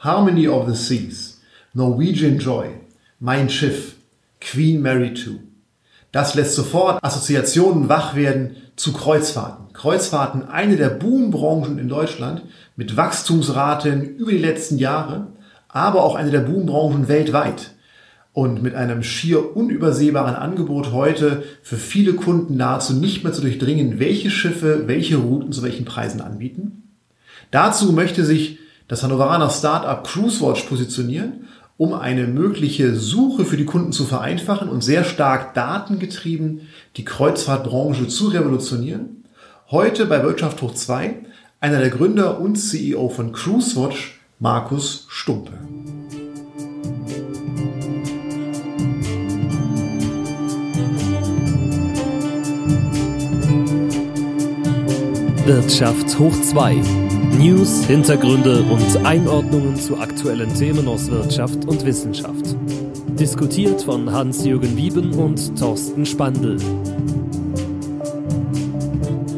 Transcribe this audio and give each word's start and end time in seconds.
Harmony 0.00 0.46
of 0.46 0.68
the 0.68 0.76
Seas, 0.76 1.40
Norwegian 1.74 2.38
Joy, 2.38 2.68
Mein 3.18 3.48
Schiff, 3.48 3.96
Queen 4.40 4.80
Mary 4.80 5.08
II. 5.08 5.40
Das 6.12 6.36
lässt 6.36 6.54
sofort 6.54 7.02
Assoziationen 7.02 7.88
wach 7.88 8.14
werden 8.14 8.54
zu 8.76 8.92
Kreuzfahrten. 8.92 9.72
Kreuzfahrten, 9.72 10.48
eine 10.48 10.76
der 10.76 10.90
Boombranchen 10.90 11.80
in 11.80 11.88
Deutschland 11.88 12.42
mit 12.76 12.96
Wachstumsraten 12.96 14.16
über 14.16 14.30
die 14.30 14.38
letzten 14.38 14.78
Jahre, 14.78 15.32
aber 15.68 16.04
auch 16.04 16.14
eine 16.14 16.30
der 16.30 16.40
Boombranchen 16.40 17.08
weltweit 17.08 17.72
und 18.32 18.62
mit 18.62 18.76
einem 18.76 19.02
schier 19.02 19.56
unübersehbaren 19.56 20.36
Angebot 20.36 20.92
heute 20.92 21.42
für 21.62 21.76
viele 21.76 22.12
Kunden 22.12 22.56
nahezu 22.56 22.94
nicht 22.94 23.24
mehr 23.24 23.32
zu 23.32 23.40
durchdringen, 23.40 23.98
welche 23.98 24.30
Schiffe 24.30 24.84
welche 24.86 25.16
Routen 25.16 25.50
zu 25.50 25.64
welchen 25.64 25.84
Preisen 25.84 26.20
anbieten. 26.20 26.84
Dazu 27.50 27.92
möchte 27.92 28.24
sich 28.24 28.60
das 28.88 29.02
Hannoveraner 29.02 29.50
Startup 29.50 30.02
CruiseWatch 30.02 30.64
positionieren, 30.64 31.44
um 31.76 31.92
eine 31.92 32.26
mögliche 32.26 32.96
Suche 32.96 33.44
für 33.44 33.56
die 33.56 33.66
Kunden 33.66 33.92
zu 33.92 34.04
vereinfachen 34.04 34.68
und 34.68 34.82
sehr 34.82 35.04
stark 35.04 35.54
datengetrieben 35.54 36.62
die 36.96 37.04
Kreuzfahrtbranche 37.04 38.08
zu 38.08 38.28
revolutionieren. 38.28 39.24
Heute 39.70 40.06
bei 40.06 40.22
Wirtschaft 40.22 40.62
hoch 40.62 40.74
2 40.74 41.14
einer 41.60 41.78
der 41.78 41.90
Gründer 41.90 42.40
und 42.40 42.56
CEO 42.56 43.08
von 43.08 43.32
CruiseWatch, 43.32 44.18
Markus 44.38 45.06
Stumpe. 45.08 45.52
Wirtschaft 55.44 56.18
hoch 56.18 56.32
2. 56.32 57.17
News, 57.38 57.84
Hintergründe 57.84 58.64
und 58.64 59.06
Einordnungen 59.06 59.76
zu 59.76 59.96
aktuellen 59.96 60.52
Themen 60.54 60.88
aus 60.88 61.08
Wirtschaft 61.08 61.64
und 61.66 61.86
Wissenschaft. 61.86 62.56
Diskutiert 63.10 63.82
von 63.82 64.10
Hans-Jürgen 64.10 64.76
Wieben 64.76 65.14
und 65.14 65.56
Thorsten 65.56 66.04
Spandl. 66.04 66.56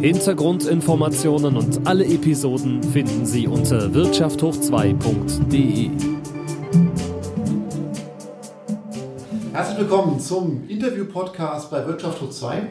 Hintergrundinformationen 0.00 1.58
und 1.58 1.86
alle 1.86 2.06
Episoden 2.06 2.82
finden 2.82 3.26
Sie 3.26 3.46
unter 3.46 3.88
wirtschafthoch2.de. 3.88 5.90
Herzlich 9.52 9.78
willkommen 9.78 10.18
zum 10.20 10.66
Interview-Podcast 10.68 11.70
bei 11.70 11.86
Wirtschaft 11.86 12.22
hoch 12.22 12.30
2. 12.30 12.62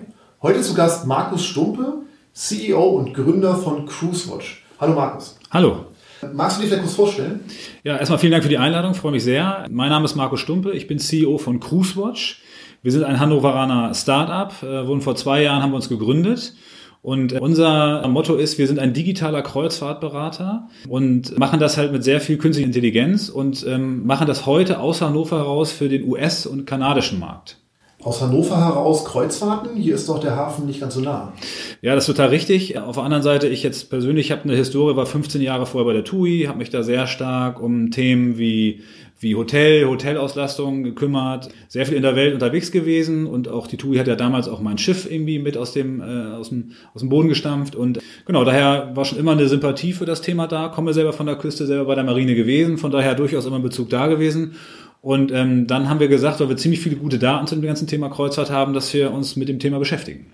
Heute 0.42 0.62
zu 0.62 0.74
Gast 0.74 1.06
Markus 1.06 1.46
Stumpe, 1.46 2.02
CEO 2.34 2.84
und 2.84 3.14
Gründer 3.14 3.56
von 3.56 3.86
CruiseWatch. 3.86 4.64
Hallo 4.80 4.94
Markus. 4.94 5.38
Hallo. 5.52 5.88
Magst 6.34 6.56
du 6.56 6.62
dich 6.62 6.70
vielleicht 6.70 6.84
kurz 6.84 6.96
vorstellen? 6.96 7.42
Ja, 7.84 7.98
erstmal 7.98 8.18
vielen 8.18 8.32
Dank 8.32 8.44
für 8.44 8.50
die 8.50 8.58
Einladung, 8.58 8.94
freue 8.94 9.12
mich 9.12 9.26
sehr. 9.26 9.66
Mein 9.70 9.90
Name 9.90 10.06
ist 10.06 10.16
Markus 10.16 10.40
Stumpe, 10.40 10.72
ich 10.72 10.88
bin 10.88 11.00
CEO 11.00 11.38
von 11.38 11.60
CruiseWatch. 11.60 12.42
Wir 12.82 12.94
sind 12.94 13.04
ein 13.04 13.20
Hannoveraner 13.20 13.94
Startup, 13.94 14.54
äh, 14.64 14.88
wurden 14.88 15.02
vor 15.02 15.18
zwei 15.18 15.44
Jahren 15.44 15.62
haben 15.62 15.72
wir 15.72 15.76
uns 15.76 15.90
gegründet. 15.90 16.54
Und 17.02 17.34
äh, 17.34 17.40
unser 17.40 18.08
Motto 18.08 18.36
ist, 18.36 18.58
wir 18.58 18.68
sind 18.68 18.80
ein 18.80 18.94
digitaler 18.94 19.42
Kreuzfahrtberater 19.42 20.70
und 20.88 21.38
machen 21.38 21.60
das 21.60 21.76
halt 21.76 21.92
mit 21.92 22.06
sehr 22.06 22.22
viel 22.22 22.38
künstlicher 22.38 22.68
Intelligenz 22.68 23.28
und 23.28 23.68
ähm, 23.68 24.06
machen 24.06 24.28
das 24.28 24.46
heute 24.46 24.80
aus 24.80 25.02
Hannover 25.02 25.40
heraus 25.40 25.74
für 25.74 25.90
den 25.90 26.08
US- 26.08 26.46
und 26.46 26.66
kanadischen 26.66 27.20
Markt 27.20 27.58
aus 28.02 28.22
Hannover 28.22 28.58
heraus 28.58 29.04
Kreuzfahrten. 29.04 29.76
Hier 29.76 29.96
ist 29.96 30.08
doch 30.08 30.20
der 30.20 30.36
Hafen 30.36 30.66
nicht 30.66 30.80
ganz 30.80 30.94
so 30.94 31.02
nah. 31.02 31.34
Ja, 31.82 31.96
das 31.96 32.08
ist 32.08 32.16
total 32.16 32.30
richtig. 32.30 32.78
Auf 32.78 32.96
der 32.96 33.04
anderen 33.04 33.24
Seite, 33.24 33.48
ich 33.48 33.62
jetzt 33.64 33.90
persönlich 33.90 34.32
habe 34.32 34.44
eine 34.44 34.56
Historie, 34.56 34.96
war 34.96 35.06
15 35.06 35.42
Jahre 35.42 35.66
vorher 35.66 35.86
bei 35.86 35.94
der 35.94 36.06
TUI, 36.06 36.46
habe 36.48 36.60
mich 36.60 36.70
da 36.70 36.84
sehr 36.84 37.08
stark 37.08 37.62
um 37.62 37.92
Themen 37.92 38.38
wie 38.38 38.82
wie 39.22 39.36
Hotel, 39.36 39.86
Hotelauslastung 39.86 40.84
gekümmert, 40.84 41.50
sehr 41.68 41.86
viel 41.86 41.98
in 41.98 42.04
der 42.04 42.16
Welt 42.16 42.34
unterwegs 42.34 42.72
gewesen 42.72 43.26
und 43.26 43.50
auch 43.50 43.68
die 43.68 43.76
TUI 43.76 43.98
hat 43.98 44.08
ja 44.08 44.16
damals 44.16 44.48
auch 44.48 44.62
mein 44.62 44.78
Schiff 44.78 45.12
irgendwie 45.12 45.40
mit 45.40 45.58
aus 45.58 45.74
dem, 45.74 46.00
äh, 46.00 46.36
aus 46.36 46.50
dem, 46.50 46.72
aus 46.94 47.02
dem 47.02 47.10
Boden 47.10 47.28
gestampft 47.28 47.76
und 47.76 48.00
genau, 48.26 48.46
daher 48.46 48.92
war 48.96 49.04
schon 49.04 49.20
immer 49.20 49.34
eine 49.34 49.50
Sympathie 49.50 49.92
für 49.92 50.06
das 50.06 50.22
Thema 50.22 50.48
da, 50.48 50.70
komme 50.70 50.94
selber 50.94 51.12
von 51.12 51.26
der 51.26 51.36
Küste, 51.36 51.66
selber 51.66 51.84
bei 51.84 51.96
der 51.96 52.06
Marine 52.06 52.34
gewesen, 52.34 52.78
von 52.78 52.92
daher 52.92 53.14
durchaus 53.14 53.46
immer 53.46 53.58
ein 53.58 53.62
Bezug 53.62 53.90
da 53.90 54.08
gewesen 54.08 54.56
und 55.02 55.32
ähm, 55.32 55.66
dann 55.68 55.90
haben 55.90 56.00
wir 56.00 56.10
gesagt, 56.10 56.40
weil 56.40 56.50
wir 56.50 56.58
ziemlich 56.58 56.82
viele 56.82 56.98
gute 56.98 57.20
Daten 57.20 57.48
zu 57.48 57.56
dem 57.56 57.64
ganzen 57.64 57.88
Thema 57.88 58.10
Kreuzfahrt 58.10 58.52
haben, 58.52 58.74
dass 58.74 58.94
wir 58.94 59.12
uns 59.12 59.36
mit 59.36 59.48
dem 59.48 59.60
Thema 59.60 59.80
beschäftigen. 59.80 60.28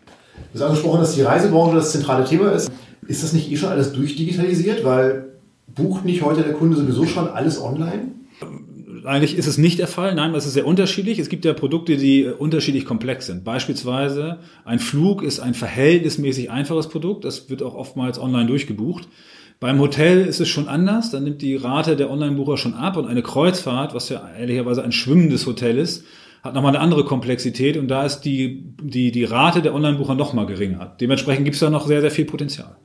Du 0.54 0.60
hast 0.60 0.66
angesprochen, 0.66 1.02
dass 1.02 1.16
die 1.16 1.22
Reisebranche 1.22 1.76
das 1.76 1.92
zentrale 1.92 2.26
Thema 2.26 2.52
ist. 2.52 2.72
Ist 3.08 3.24
das 3.24 3.34
nicht 3.34 3.52
eh 3.52 3.58
schon 3.58 3.70
alles 3.70 3.94
durchdigitalisiert? 3.94 4.84
Weil 4.84 5.26
bucht 5.68 6.06
nicht 6.06 6.24
heute 6.24 6.42
der 6.42 6.54
Kunde 6.54 6.78
sowieso 6.78 7.06
schon 7.06 7.28
alles 7.28 7.62
online? 7.62 8.12
Eigentlich 9.04 9.38
ist 9.38 9.46
es 9.46 9.60
nicht 9.60 9.78
der 9.78 9.88
Fall. 9.88 10.16
Nein, 10.16 10.34
das 10.34 10.48
ist 10.48 10.54
sehr 10.54 10.66
unterschiedlich. 10.66 11.20
Es 11.20 11.30
gibt 11.30 11.46
ja 11.46 11.54
Produkte, 11.54 11.96
die 11.98 12.26
unterschiedlich 12.26 12.86
komplex 12.86 13.28
sind. 13.28 13.44
Beispielsweise 13.44 14.40
ein 14.64 14.80
Flug 14.80 15.22
ist 15.22 15.40
ein 15.40 15.54
verhältnismäßig 15.54 16.50
einfaches 16.50 16.90
Produkt. 16.90 17.24
Das 17.24 17.50
wird 17.52 17.62
auch 17.62 17.76
oftmals 17.76 18.18
online 18.18 18.48
durchgebucht. 18.48 19.08
Beim 19.62 19.80
Hotel 19.80 20.26
ist 20.26 20.42
es 20.42 20.50
schon 20.50 20.68
anders, 20.68 21.12
dann 21.12 21.24
nimmt 21.24 21.42
die 21.42 21.56
Rate 21.56 21.96
der 21.96 22.12
Online-Bucher 22.12 22.58
schon 22.58 22.74
ab 22.74 22.98
und 22.98 23.08
eine 23.08 23.24
Kreuzfahrt, 23.24 23.94
was 23.94 24.10
ja 24.10 24.22
ehrlicherweise 24.38 24.84
ein 24.84 24.92
schwimmendes 24.92 25.46
Hotel 25.46 25.78
ist, 25.78 26.04
hat 26.44 26.54
nochmal 26.54 26.76
eine 26.76 26.82
andere 26.84 27.06
Komplexität 27.06 27.78
und 27.78 27.88
da 27.88 28.04
ist 28.04 28.22
die, 28.22 28.66
die, 28.82 29.14
die 29.14 29.24
Rate 29.24 29.62
der 29.62 29.74
Online-Bucher 29.74 30.14
nochmal 30.14 30.46
geringer. 30.46 30.94
Dementsprechend 31.00 31.46
gibt 31.46 31.56
es 31.56 31.62
da 31.62 31.70
noch 31.70 31.88
sehr, 31.88 32.02
sehr 32.02 32.12
viel 32.12 32.26
Potenzial. 32.26 32.76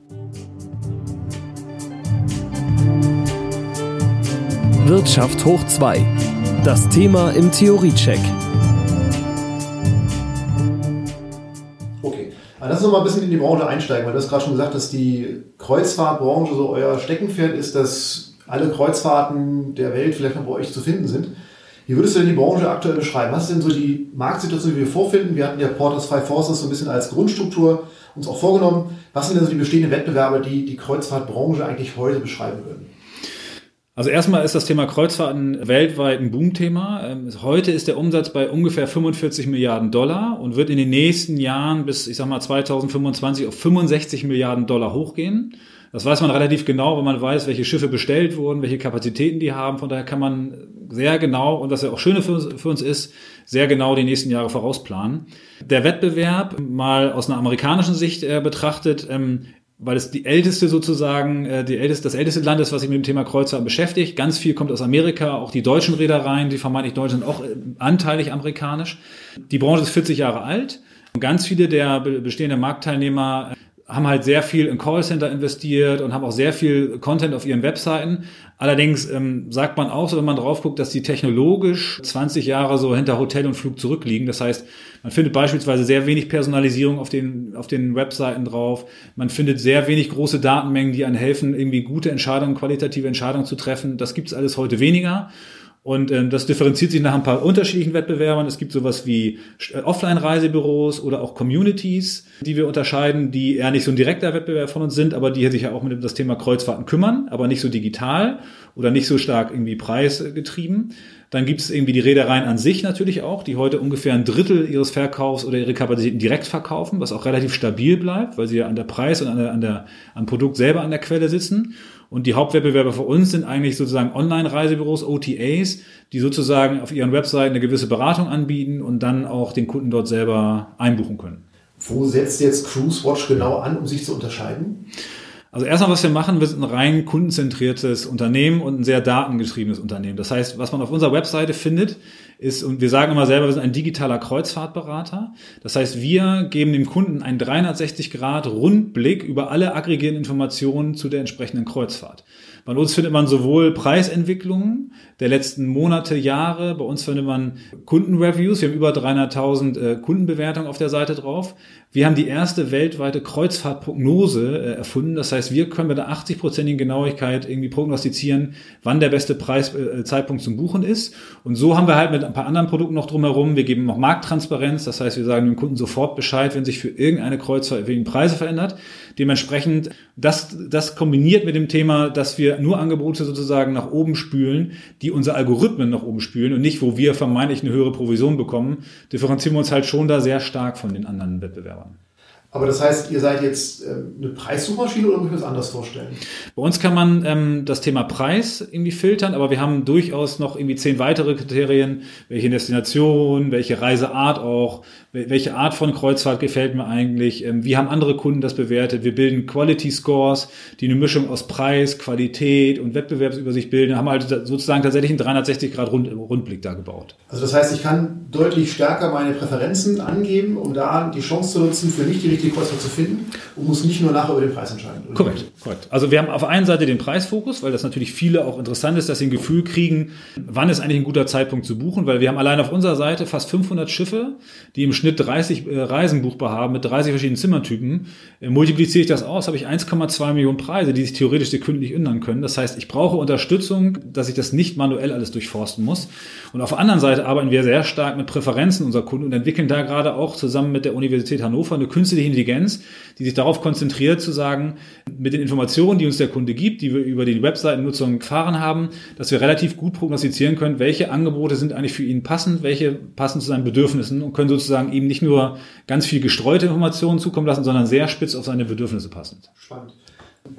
Wirtschaft 4.86 5.44
hoch 5.44 5.64
2. 5.66 6.06
Das 6.62 6.88
Thema 6.88 7.30
im 7.32 7.50
Theoriecheck. 7.50 8.20
lass 12.60 12.78
uns 12.78 12.82
noch 12.82 12.92
mal 12.92 12.98
ein 12.98 13.04
bisschen 13.04 13.24
in 13.24 13.30
die 13.30 13.36
Branche 13.36 13.66
einsteigen, 13.66 14.06
weil 14.06 14.12
du 14.12 14.18
hast 14.18 14.28
gerade 14.28 14.44
schon 14.44 14.52
gesagt, 14.52 14.74
dass 14.74 14.90
die 14.90 15.42
Kreuzfahrtbranche 15.60 16.54
so 16.54 16.70
euer 16.70 16.98
Steckenpferd 16.98 17.54
ist, 17.54 17.74
dass 17.74 18.32
alle 18.46 18.70
Kreuzfahrten 18.70 19.74
der 19.74 19.92
Welt 19.94 20.14
vielleicht 20.14 20.36
noch 20.36 20.44
bei 20.44 20.52
euch 20.52 20.72
zu 20.72 20.80
finden 20.80 21.06
sind. 21.06 21.28
Wie 21.86 21.96
würdest 21.96 22.14
du 22.14 22.20
denn 22.20 22.28
die 22.28 22.34
Branche 22.34 22.68
aktuell 22.68 22.94
beschreiben? 22.94 23.32
Was 23.32 23.44
ist 23.44 23.52
denn 23.52 23.62
so 23.62 23.68
die 23.68 24.10
Marktsituation, 24.14 24.74
die 24.74 24.80
wir 24.80 24.86
vorfinden? 24.86 25.36
Wir 25.36 25.46
hatten 25.46 25.60
ja 25.60 25.68
Porters 25.68 26.06
Five 26.06 26.26
Forces 26.26 26.60
so 26.60 26.66
ein 26.66 26.70
bisschen 26.70 26.88
als 26.88 27.10
Grundstruktur 27.10 27.84
uns 28.14 28.26
auch 28.26 28.38
vorgenommen. 28.38 28.96
Was 29.12 29.28
sind 29.28 29.36
denn 29.36 29.44
so 29.44 29.52
die 29.52 29.58
bestehenden 29.58 29.90
Wettbewerbe, 29.90 30.40
die 30.40 30.64
die 30.64 30.76
Kreuzfahrtbranche 30.76 31.64
eigentlich 31.64 31.96
heute 31.96 32.20
beschreiben 32.20 32.64
würden? 32.64 32.86
Also 34.00 34.08
erstmal 34.08 34.46
ist 34.46 34.54
das 34.54 34.64
Thema 34.64 34.86
Kreuzfahrten 34.86 35.68
weltweit 35.68 36.20
ein 36.20 36.30
Boomthema. 36.30 37.06
Ähm, 37.06 37.28
heute 37.42 37.70
ist 37.70 37.86
der 37.86 37.98
Umsatz 37.98 38.32
bei 38.32 38.48
ungefähr 38.48 38.86
45 38.86 39.46
Milliarden 39.46 39.90
Dollar 39.90 40.40
und 40.40 40.56
wird 40.56 40.70
in 40.70 40.78
den 40.78 40.88
nächsten 40.88 41.36
Jahren 41.36 41.84
bis, 41.84 42.06
ich 42.06 42.16
sag 42.16 42.26
mal, 42.26 42.40
2025 42.40 43.46
auf 43.46 43.60
65 43.60 44.24
Milliarden 44.24 44.66
Dollar 44.66 44.94
hochgehen. 44.94 45.54
Das 45.92 46.06
weiß 46.06 46.22
man 46.22 46.30
relativ 46.30 46.64
genau, 46.64 46.96
wenn 46.96 47.04
man 47.04 47.20
weiß, 47.20 47.46
welche 47.46 47.66
Schiffe 47.66 47.88
bestellt 47.88 48.38
wurden, 48.38 48.62
welche 48.62 48.78
Kapazitäten 48.78 49.38
die 49.38 49.52
haben. 49.52 49.78
Von 49.78 49.90
daher 49.90 50.04
kann 50.06 50.18
man 50.18 50.54
sehr 50.88 51.18
genau, 51.18 51.56
und 51.56 51.70
das 51.70 51.82
ja 51.82 51.90
auch 51.90 51.98
Schöne 51.98 52.22
für 52.22 52.32
uns, 52.32 52.48
für 52.56 52.70
uns 52.70 52.80
ist, 52.80 53.12
sehr 53.44 53.66
genau 53.66 53.94
die 53.96 54.04
nächsten 54.04 54.30
Jahre 54.30 54.48
vorausplanen. 54.48 55.26
Der 55.62 55.84
Wettbewerb, 55.84 56.58
mal 56.58 57.12
aus 57.12 57.28
einer 57.28 57.38
amerikanischen 57.38 57.94
Sicht 57.94 58.22
äh, 58.22 58.40
betrachtet, 58.42 59.06
ähm, 59.10 59.40
weil 59.82 59.96
es 59.96 60.10
die 60.10 60.26
älteste 60.26 60.68
sozusagen, 60.68 61.46
äh, 61.46 61.64
die 61.64 61.78
älteste, 61.78 62.04
das 62.04 62.14
älteste 62.14 62.40
Land 62.40 62.60
ist, 62.60 62.70
was 62.70 62.82
sich 62.82 62.90
mit 62.90 62.98
dem 62.98 63.02
Thema 63.02 63.24
Kreuzfahrt 63.24 63.64
beschäftigt. 63.64 64.14
Ganz 64.14 64.38
viel 64.38 64.54
kommt 64.54 64.70
aus 64.70 64.82
Amerika, 64.82 65.34
auch 65.34 65.50
die 65.50 65.62
deutschen 65.62 65.94
Reedereien, 65.94 66.50
die 66.50 66.58
vermeintlich 66.58 66.94
deutsch 66.94 67.12
sind, 67.12 67.24
auch 67.24 67.42
äh, 67.42 67.56
anteilig 67.78 68.32
amerikanisch. 68.32 68.98
Die 69.50 69.58
Branche 69.58 69.82
ist 69.82 69.90
40 69.90 70.18
Jahre 70.18 70.42
alt. 70.42 70.80
Und 71.12 71.20
ganz 71.20 71.46
viele 71.46 71.66
der 71.66 71.98
bestehenden 72.00 72.60
Marktteilnehmer 72.60 73.54
haben 73.90 74.06
halt 74.06 74.24
sehr 74.24 74.42
viel 74.42 74.66
in 74.66 74.78
Callcenter 74.78 75.30
investiert 75.30 76.00
und 76.00 76.14
haben 76.14 76.24
auch 76.24 76.32
sehr 76.32 76.52
viel 76.52 76.98
Content 76.98 77.34
auf 77.34 77.44
ihren 77.44 77.62
Webseiten. 77.62 78.24
Allerdings 78.56 79.08
ähm, 79.10 79.50
sagt 79.50 79.76
man 79.76 79.90
auch 79.90 80.08
so, 80.08 80.16
wenn 80.16 80.24
man 80.24 80.36
drauf 80.36 80.62
guckt, 80.62 80.78
dass 80.78 80.90
die 80.90 81.02
technologisch 81.02 82.00
20 82.02 82.46
Jahre 82.46 82.78
so 82.78 82.94
hinter 82.94 83.18
Hotel 83.18 83.46
und 83.46 83.54
Flug 83.54 83.80
zurückliegen. 83.80 84.26
Das 84.26 84.40
heißt, 84.40 84.66
man 85.02 85.10
findet 85.10 85.32
beispielsweise 85.32 85.84
sehr 85.84 86.06
wenig 86.06 86.28
Personalisierung 86.28 86.98
auf 86.98 87.08
den, 87.08 87.56
auf 87.56 87.66
den 87.66 87.94
Webseiten 87.94 88.44
drauf. 88.44 88.86
Man 89.16 89.30
findet 89.30 89.60
sehr 89.60 89.88
wenig 89.88 90.10
große 90.10 90.40
Datenmengen, 90.40 90.92
die 90.92 91.04
einem 91.04 91.16
helfen, 91.16 91.58
irgendwie 91.58 91.82
gute 91.82 92.10
Entscheidungen, 92.10 92.54
qualitative 92.54 93.08
Entscheidungen 93.08 93.46
zu 93.46 93.56
treffen. 93.56 93.96
Das 93.96 94.14
gibt's 94.14 94.34
alles 94.34 94.56
heute 94.56 94.78
weniger. 94.78 95.30
Und 95.82 96.10
ähm, 96.10 96.28
das 96.28 96.44
differenziert 96.44 96.90
sich 96.90 97.00
nach 97.00 97.14
ein 97.14 97.22
paar 97.22 97.42
unterschiedlichen 97.42 97.94
Wettbewerbern. 97.94 98.46
Es 98.46 98.58
gibt 98.58 98.70
sowas 98.70 99.06
wie 99.06 99.38
äh, 99.72 99.78
Offline-Reisebüros 99.78 101.02
oder 101.02 101.22
auch 101.22 101.34
Communities, 101.34 102.26
die 102.42 102.56
wir 102.56 102.66
unterscheiden, 102.66 103.30
die 103.30 103.56
eher 103.56 103.70
nicht 103.70 103.84
so 103.84 103.90
ein 103.90 103.96
direkter 103.96 104.34
Wettbewerb 104.34 104.68
von 104.68 104.82
uns 104.82 104.94
sind, 104.94 105.14
aber 105.14 105.30
die 105.30 105.48
sich 105.48 105.62
ja 105.62 105.72
auch 105.72 105.82
mit 105.82 106.04
das 106.04 106.12
Thema 106.12 106.34
Kreuzfahrten 106.34 106.84
kümmern, 106.84 107.28
aber 107.30 107.48
nicht 107.48 107.62
so 107.62 107.70
digital 107.70 108.40
oder 108.74 108.90
nicht 108.90 109.06
so 109.06 109.16
stark 109.16 109.52
irgendwie 109.52 109.76
preisgetrieben. 109.76 110.92
Dann 111.30 111.46
gibt 111.46 111.60
es 111.60 111.70
irgendwie 111.70 111.92
die 111.92 112.00
Reedereien 112.00 112.44
an 112.44 112.58
sich 112.58 112.82
natürlich 112.82 113.22
auch, 113.22 113.42
die 113.42 113.56
heute 113.56 113.80
ungefähr 113.80 114.12
ein 114.14 114.24
Drittel 114.24 114.68
ihres 114.68 114.90
Verkaufs 114.90 115.44
oder 115.44 115.58
ihre 115.58 115.74
Kapazitäten 115.74 116.18
direkt 116.18 116.46
verkaufen, 116.46 117.00
was 117.00 117.12
auch 117.12 117.24
relativ 117.24 117.54
stabil 117.54 117.96
bleibt, 117.96 118.36
weil 118.36 118.48
sie 118.48 118.58
ja 118.58 118.66
an 118.66 118.76
der 118.76 118.84
Preis 118.84 119.22
und 119.22 119.28
an 119.28 119.38
der, 119.38 119.52
an 119.52 119.60
der, 119.60 119.86
am 120.14 120.26
Produkt 120.26 120.56
selber 120.56 120.82
an 120.82 120.90
der 120.90 120.98
Quelle 120.98 121.28
sitzen. 121.28 121.74
Und 122.10 122.26
die 122.26 122.34
Hauptwettbewerber 122.34 122.92
für 122.92 123.02
uns 123.02 123.30
sind 123.30 123.44
eigentlich 123.44 123.76
sozusagen 123.76 124.12
Online-Reisebüros, 124.12 125.04
OTAs, 125.04 125.78
die 126.12 126.18
sozusagen 126.18 126.80
auf 126.80 126.90
ihren 126.90 127.12
Webseiten 127.12 127.50
eine 127.50 127.60
gewisse 127.60 127.86
Beratung 127.86 128.26
anbieten 128.26 128.82
und 128.82 128.98
dann 128.98 129.24
auch 129.24 129.52
den 129.52 129.68
Kunden 129.68 129.90
dort 129.90 130.08
selber 130.08 130.74
einbuchen 130.76 131.18
können. 131.18 131.44
Wo 131.78 132.04
setzt 132.04 132.40
jetzt 132.40 132.66
Cruise 132.66 133.04
Watch 133.04 133.28
genau 133.28 133.58
an, 133.58 133.78
um 133.78 133.86
sich 133.86 134.04
zu 134.04 134.14
unterscheiden? 134.14 134.86
Also 135.52 135.66
erstmal, 135.66 135.90
was 135.90 136.02
wir 136.02 136.10
machen, 136.10 136.38
wir 136.38 136.46
sind 136.46 136.62
ein 136.62 136.70
rein 136.70 137.04
kundenzentriertes 137.04 138.06
Unternehmen 138.06 138.60
und 138.60 138.80
ein 138.80 138.84
sehr 138.84 139.00
datengetriebenes 139.00 139.80
Unternehmen. 139.80 140.16
Das 140.16 140.30
heißt, 140.30 140.58
was 140.58 140.70
man 140.70 140.80
auf 140.80 140.90
unserer 140.92 141.12
Webseite 141.12 141.54
findet, 141.54 141.96
ist, 142.40 142.62
und 142.62 142.80
wir 142.80 142.88
sagen 142.88 143.12
immer 143.12 143.26
selber, 143.26 143.46
wir 143.46 143.52
sind 143.52 143.62
ein 143.62 143.72
digitaler 143.72 144.18
Kreuzfahrtberater. 144.18 145.34
Das 145.62 145.76
heißt, 145.76 146.00
wir 146.00 146.48
geben 146.50 146.72
dem 146.72 146.86
Kunden 146.86 147.22
einen 147.22 147.38
360 147.38 148.10
Grad 148.10 148.46
Rundblick 148.46 149.22
über 149.22 149.50
alle 149.50 149.74
aggregierten 149.74 150.16
Informationen 150.16 150.94
zu 150.94 151.10
der 151.10 151.20
entsprechenden 151.20 151.66
Kreuzfahrt. 151.66 152.24
Bei 152.64 152.72
uns 152.74 152.94
findet 152.94 153.12
man 153.12 153.26
sowohl 153.26 153.74
Preisentwicklungen 153.74 154.92
der 155.18 155.28
letzten 155.28 155.66
Monate, 155.66 156.16
Jahre. 156.16 156.74
Bei 156.74 156.84
uns 156.84 157.04
findet 157.04 157.26
man 157.26 157.58
Kundenreviews. 157.84 158.62
Wir 158.62 158.70
haben 158.70 158.76
über 158.76 158.92
300.000 158.92 159.78
äh, 159.78 159.96
Kundenbewertungen 159.96 160.68
auf 160.68 160.78
der 160.78 160.88
Seite 160.88 161.14
drauf. 161.14 161.54
Wir 161.92 162.06
haben 162.06 162.14
die 162.14 162.28
erste 162.28 162.70
weltweite 162.70 163.20
Kreuzfahrtprognose 163.20 164.58
äh, 164.58 164.72
erfunden. 164.76 165.16
Das 165.16 165.32
heißt, 165.32 165.52
wir 165.52 165.68
können 165.68 165.88
mit 165.88 165.98
einer 165.98 166.14
80-prozentigen 166.14 166.76
Genauigkeit 166.76 167.50
irgendwie 167.50 167.68
prognostizieren, 167.68 168.54
wann 168.84 169.00
der 169.00 169.08
beste 169.08 169.34
Preiszeitpunkt 169.34 170.40
äh, 170.40 170.44
zum 170.44 170.56
Buchen 170.56 170.84
ist. 170.84 171.16
Und 171.42 171.56
so 171.56 171.76
haben 171.76 171.88
wir 171.88 171.96
halt 171.96 172.12
mit 172.12 172.22
ein 172.22 172.32
paar 172.32 172.46
anderen 172.46 172.68
Produkten 172.68 172.94
noch 172.94 173.06
drumherum. 173.06 173.56
Wir 173.56 173.64
geben 173.64 173.86
noch 173.86 173.98
Markttransparenz. 173.98 174.84
Das 174.84 175.00
heißt, 175.00 175.16
wir 175.16 175.24
sagen 175.24 175.46
dem 175.46 175.56
Kunden 175.56 175.74
sofort 175.74 176.14
Bescheid, 176.14 176.54
wenn 176.54 176.64
sich 176.64 176.78
für 176.78 176.90
irgendeine 176.90 177.38
Kreuzfahrt 177.38 177.88
wegen 177.88 178.04
Preise 178.04 178.36
verändert. 178.36 178.76
Dementsprechend, 179.18 179.90
das, 180.16 180.56
das 180.68 180.96
kombiniert 180.96 181.44
mit 181.44 181.54
dem 181.54 181.68
Thema, 181.68 182.10
dass 182.10 182.38
wir 182.38 182.58
nur 182.58 182.78
Angebote 182.78 183.24
sozusagen 183.24 183.72
nach 183.72 183.90
oben 183.90 184.14
spülen, 184.14 184.72
die 185.02 185.10
unsere 185.10 185.36
Algorithmen 185.36 185.90
nach 185.90 186.02
oben 186.02 186.20
spülen 186.20 186.52
und 186.52 186.60
nicht, 186.60 186.82
wo 186.82 186.96
wir 186.96 187.14
vermeintlich 187.14 187.62
eine 187.62 187.72
höhere 187.72 187.92
Provision 187.92 188.36
bekommen, 188.36 188.84
differenzieren 189.12 189.54
wir 189.54 189.60
uns 189.60 189.72
halt 189.72 189.86
schon 189.86 190.08
da 190.08 190.20
sehr 190.20 190.40
stark 190.40 190.78
von 190.78 190.94
den 190.94 191.06
anderen 191.06 191.40
Wettbewerbern. 191.40 191.96
Aber 192.52 192.66
das 192.66 192.80
heißt, 192.80 193.12
ihr 193.12 193.20
seid 193.20 193.42
jetzt 193.42 193.84
ähm, 193.84 194.16
eine 194.18 194.30
Preissuchmaschine 194.30 195.06
oder 195.06 195.18
muss 195.18 195.26
ich 195.26 195.32
mir 195.32 195.38
das 195.38 195.46
anders 195.46 195.70
vorstellen? 195.70 196.08
Bei 196.56 196.62
uns 196.62 196.80
kann 196.80 196.94
man 196.94 197.24
ähm, 197.24 197.64
das 197.64 197.80
Thema 197.80 198.02
Preis 198.02 198.60
irgendwie 198.60 198.90
filtern, 198.90 199.34
aber 199.34 199.50
wir 199.50 199.60
haben 199.60 199.84
durchaus 199.84 200.40
noch 200.40 200.56
irgendwie 200.56 200.74
zehn 200.74 200.98
weitere 200.98 201.36
Kriterien, 201.36 202.02
welche 202.28 202.50
Destination, 202.50 203.52
welche 203.52 203.80
Reiseart 203.80 204.40
auch, 204.40 204.84
welche 205.12 205.56
Art 205.56 205.74
von 205.74 205.92
Kreuzfahrt 205.92 206.38
gefällt 206.38 206.76
mir 206.76 206.86
eigentlich, 206.86 207.44
ähm, 207.44 207.64
wie 207.64 207.76
haben 207.76 207.88
andere 207.88 208.16
Kunden 208.16 208.40
das 208.40 208.54
bewertet. 208.54 209.02
Wir 209.02 209.12
bilden 209.12 209.44
Quality 209.44 209.90
Scores, 209.90 210.48
die 210.78 210.86
eine 210.86 210.94
Mischung 210.94 211.28
aus 211.28 211.48
Preis, 211.48 211.98
Qualität 211.98 212.78
und 212.78 212.94
Wettbewerbsübersicht 212.94 213.70
bilden, 213.70 213.96
haben 213.96 214.08
halt 214.08 214.28
sozusagen 214.28 214.84
tatsächlich 214.84 215.10
einen 215.10 215.18
360 215.18 215.74
Grad 215.74 215.90
Rund, 215.90 216.08
Rundblick 216.12 216.62
da 216.62 216.74
gebaut. 216.74 217.16
Also 217.28 217.42
das 217.42 217.54
heißt, 217.54 217.74
ich 217.74 217.82
kann 217.82 218.26
deutlich 218.30 218.72
stärker 218.72 219.12
meine 219.12 219.34
Präferenzen 219.34 220.00
angeben, 220.00 220.56
um 220.56 220.74
da 220.74 221.10
die 221.12 221.20
Chance 221.20 221.54
zu 221.54 221.58
nutzen, 221.60 221.90
für 221.90 222.02
nicht 222.02 222.22
die 222.22 222.28
richtige 222.28 222.54
Kreuzfahrt 222.54 222.80
zu 222.80 222.88
finden 222.88 223.26
und 223.56 223.66
muss 223.66 223.84
nicht 223.84 224.00
nur 224.00 224.12
nachher 224.12 224.32
über 224.34 224.42
den 224.42 224.54
Preis 224.54 224.70
entscheiden. 224.70 225.12
Korrekt, 225.14 225.44
korrekt. 225.60 225.88
Also 225.90 226.12
wir 226.12 226.20
haben 226.20 226.28
auf 226.28 226.42
der 226.42 226.50
einen 226.50 226.66
Seite 226.66 226.86
den 226.86 226.98
Preisfokus, 226.98 227.64
weil 227.64 227.72
das 227.72 227.82
natürlich 227.82 228.12
viele 228.12 228.44
auch 228.44 228.58
interessant 228.58 228.96
ist, 228.96 229.08
dass 229.08 229.18
sie 229.18 229.26
ein 229.26 229.30
Gefühl 229.30 229.64
kriegen, 229.64 230.12
wann 230.36 230.68
ist 230.68 230.78
eigentlich 230.78 230.98
ein 230.98 231.04
guter 231.04 231.26
Zeitpunkt 231.26 231.66
zu 231.66 231.76
buchen, 231.78 232.06
weil 232.06 232.20
wir 232.20 232.28
haben 232.28 232.38
allein 232.38 232.60
auf 232.60 232.70
unserer 232.70 232.94
Seite 232.94 233.26
fast 233.26 233.50
500 233.50 233.90
Schiffe, 233.90 234.34
die 234.76 234.84
im 234.84 234.92
Schnitt 235.00 235.18
30 235.18 235.66
äh, 235.66 235.80
Reisen 235.80 236.22
buchbar 236.22 236.52
haben 236.52 236.72
mit 236.72 236.84
30 236.84 237.12
verschiedenen 237.12 237.36
Zimmertypen, 237.36 238.06
äh, 238.40 238.50
multipliziere 238.50 239.00
ich 239.02 239.08
das 239.08 239.22
aus, 239.22 239.46
habe 239.46 239.56
ich 239.56 239.66
1,2 239.66 240.34
Millionen 240.34 240.58
Preise, 240.58 240.92
die 240.92 241.02
sich 241.02 241.14
theoretisch 241.14 241.50
sekündlich 241.50 241.94
ändern 241.94 242.20
können. 242.20 242.42
Das 242.42 242.58
heißt, 242.58 242.78
ich 242.78 242.86
brauche 242.86 243.16
Unterstützung, 243.16 243.98
dass 244.12 244.28
ich 244.28 244.34
das 244.34 244.52
nicht 244.52 244.76
manuell 244.76 245.12
alles 245.12 245.30
durchforsten 245.30 245.84
muss. 245.84 246.08
Und 246.52 246.60
auf 246.60 246.70
der 246.70 246.78
anderen 246.78 247.00
Seite 247.00 247.26
arbeiten 247.26 247.50
wir 247.50 247.62
sehr 247.62 247.82
stark 247.82 248.16
mit 248.16 248.26
Präferenzen 248.26 248.84
unserer 248.84 249.04
Kunden 249.04 249.26
und 249.26 249.32
entwickeln 249.32 249.68
da 249.68 249.82
gerade 249.82 250.14
auch 250.14 250.36
zusammen 250.36 250.72
mit 250.72 250.84
der 250.84 250.94
Universität 250.94 251.42
Hannover 251.42 251.74
eine 251.74 251.86
künstliche 251.86 252.26
Intelligenz, 252.26 252.82
die 253.18 253.24
sich 253.24 253.34
darauf 253.34 253.60
konzentriert 253.60 254.20
zu 254.20 254.32
sagen, 254.32 254.74
mit 255.18 255.32
den 255.32 255.40
Informationen, 255.40 255.98
die 255.98 256.06
uns 256.06 256.18
der 256.18 256.28
Kunde 256.28 256.54
gibt, 256.54 256.82
die 256.82 256.92
wir 256.92 257.00
über 257.00 257.24
die 257.24 257.42
Webseitennutzung 257.42 258.18
gefahren 258.18 258.60
haben, 258.60 258.90
dass 259.16 259.30
wir 259.30 259.40
relativ 259.40 259.76
gut 259.76 259.94
prognostizieren 259.94 260.56
können, 260.56 260.78
welche 260.78 261.10
Angebote 261.10 261.56
sind 261.56 261.72
eigentlich 261.72 261.92
für 261.92 262.04
ihn 262.04 262.22
passend, 262.22 262.62
welche 262.62 262.92
passen 262.92 263.40
zu 263.40 263.46
seinen 263.46 263.64
Bedürfnissen 263.64 264.22
und 264.22 264.32
können 264.32 264.48
sozusagen 264.48 264.89
ihm 264.92 265.06
nicht 265.06 265.22
nur 265.22 265.58
ganz 265.86 266.06
viel 266.06 266.20
gestreute 266.20 266.66
Informationen 266.66 267.18
zukommen 267.18 267.46
lassen, 267.46 267.64
sondern 267.64 267.86
sehr 267.86 268.08
spitz 268.08 268.34
auf 268.34 268.44
seine 268.44 268.64
Bedürfnisse 268.64 269.08
passend. 269.08 269.50
Spannend. 269.58 269.92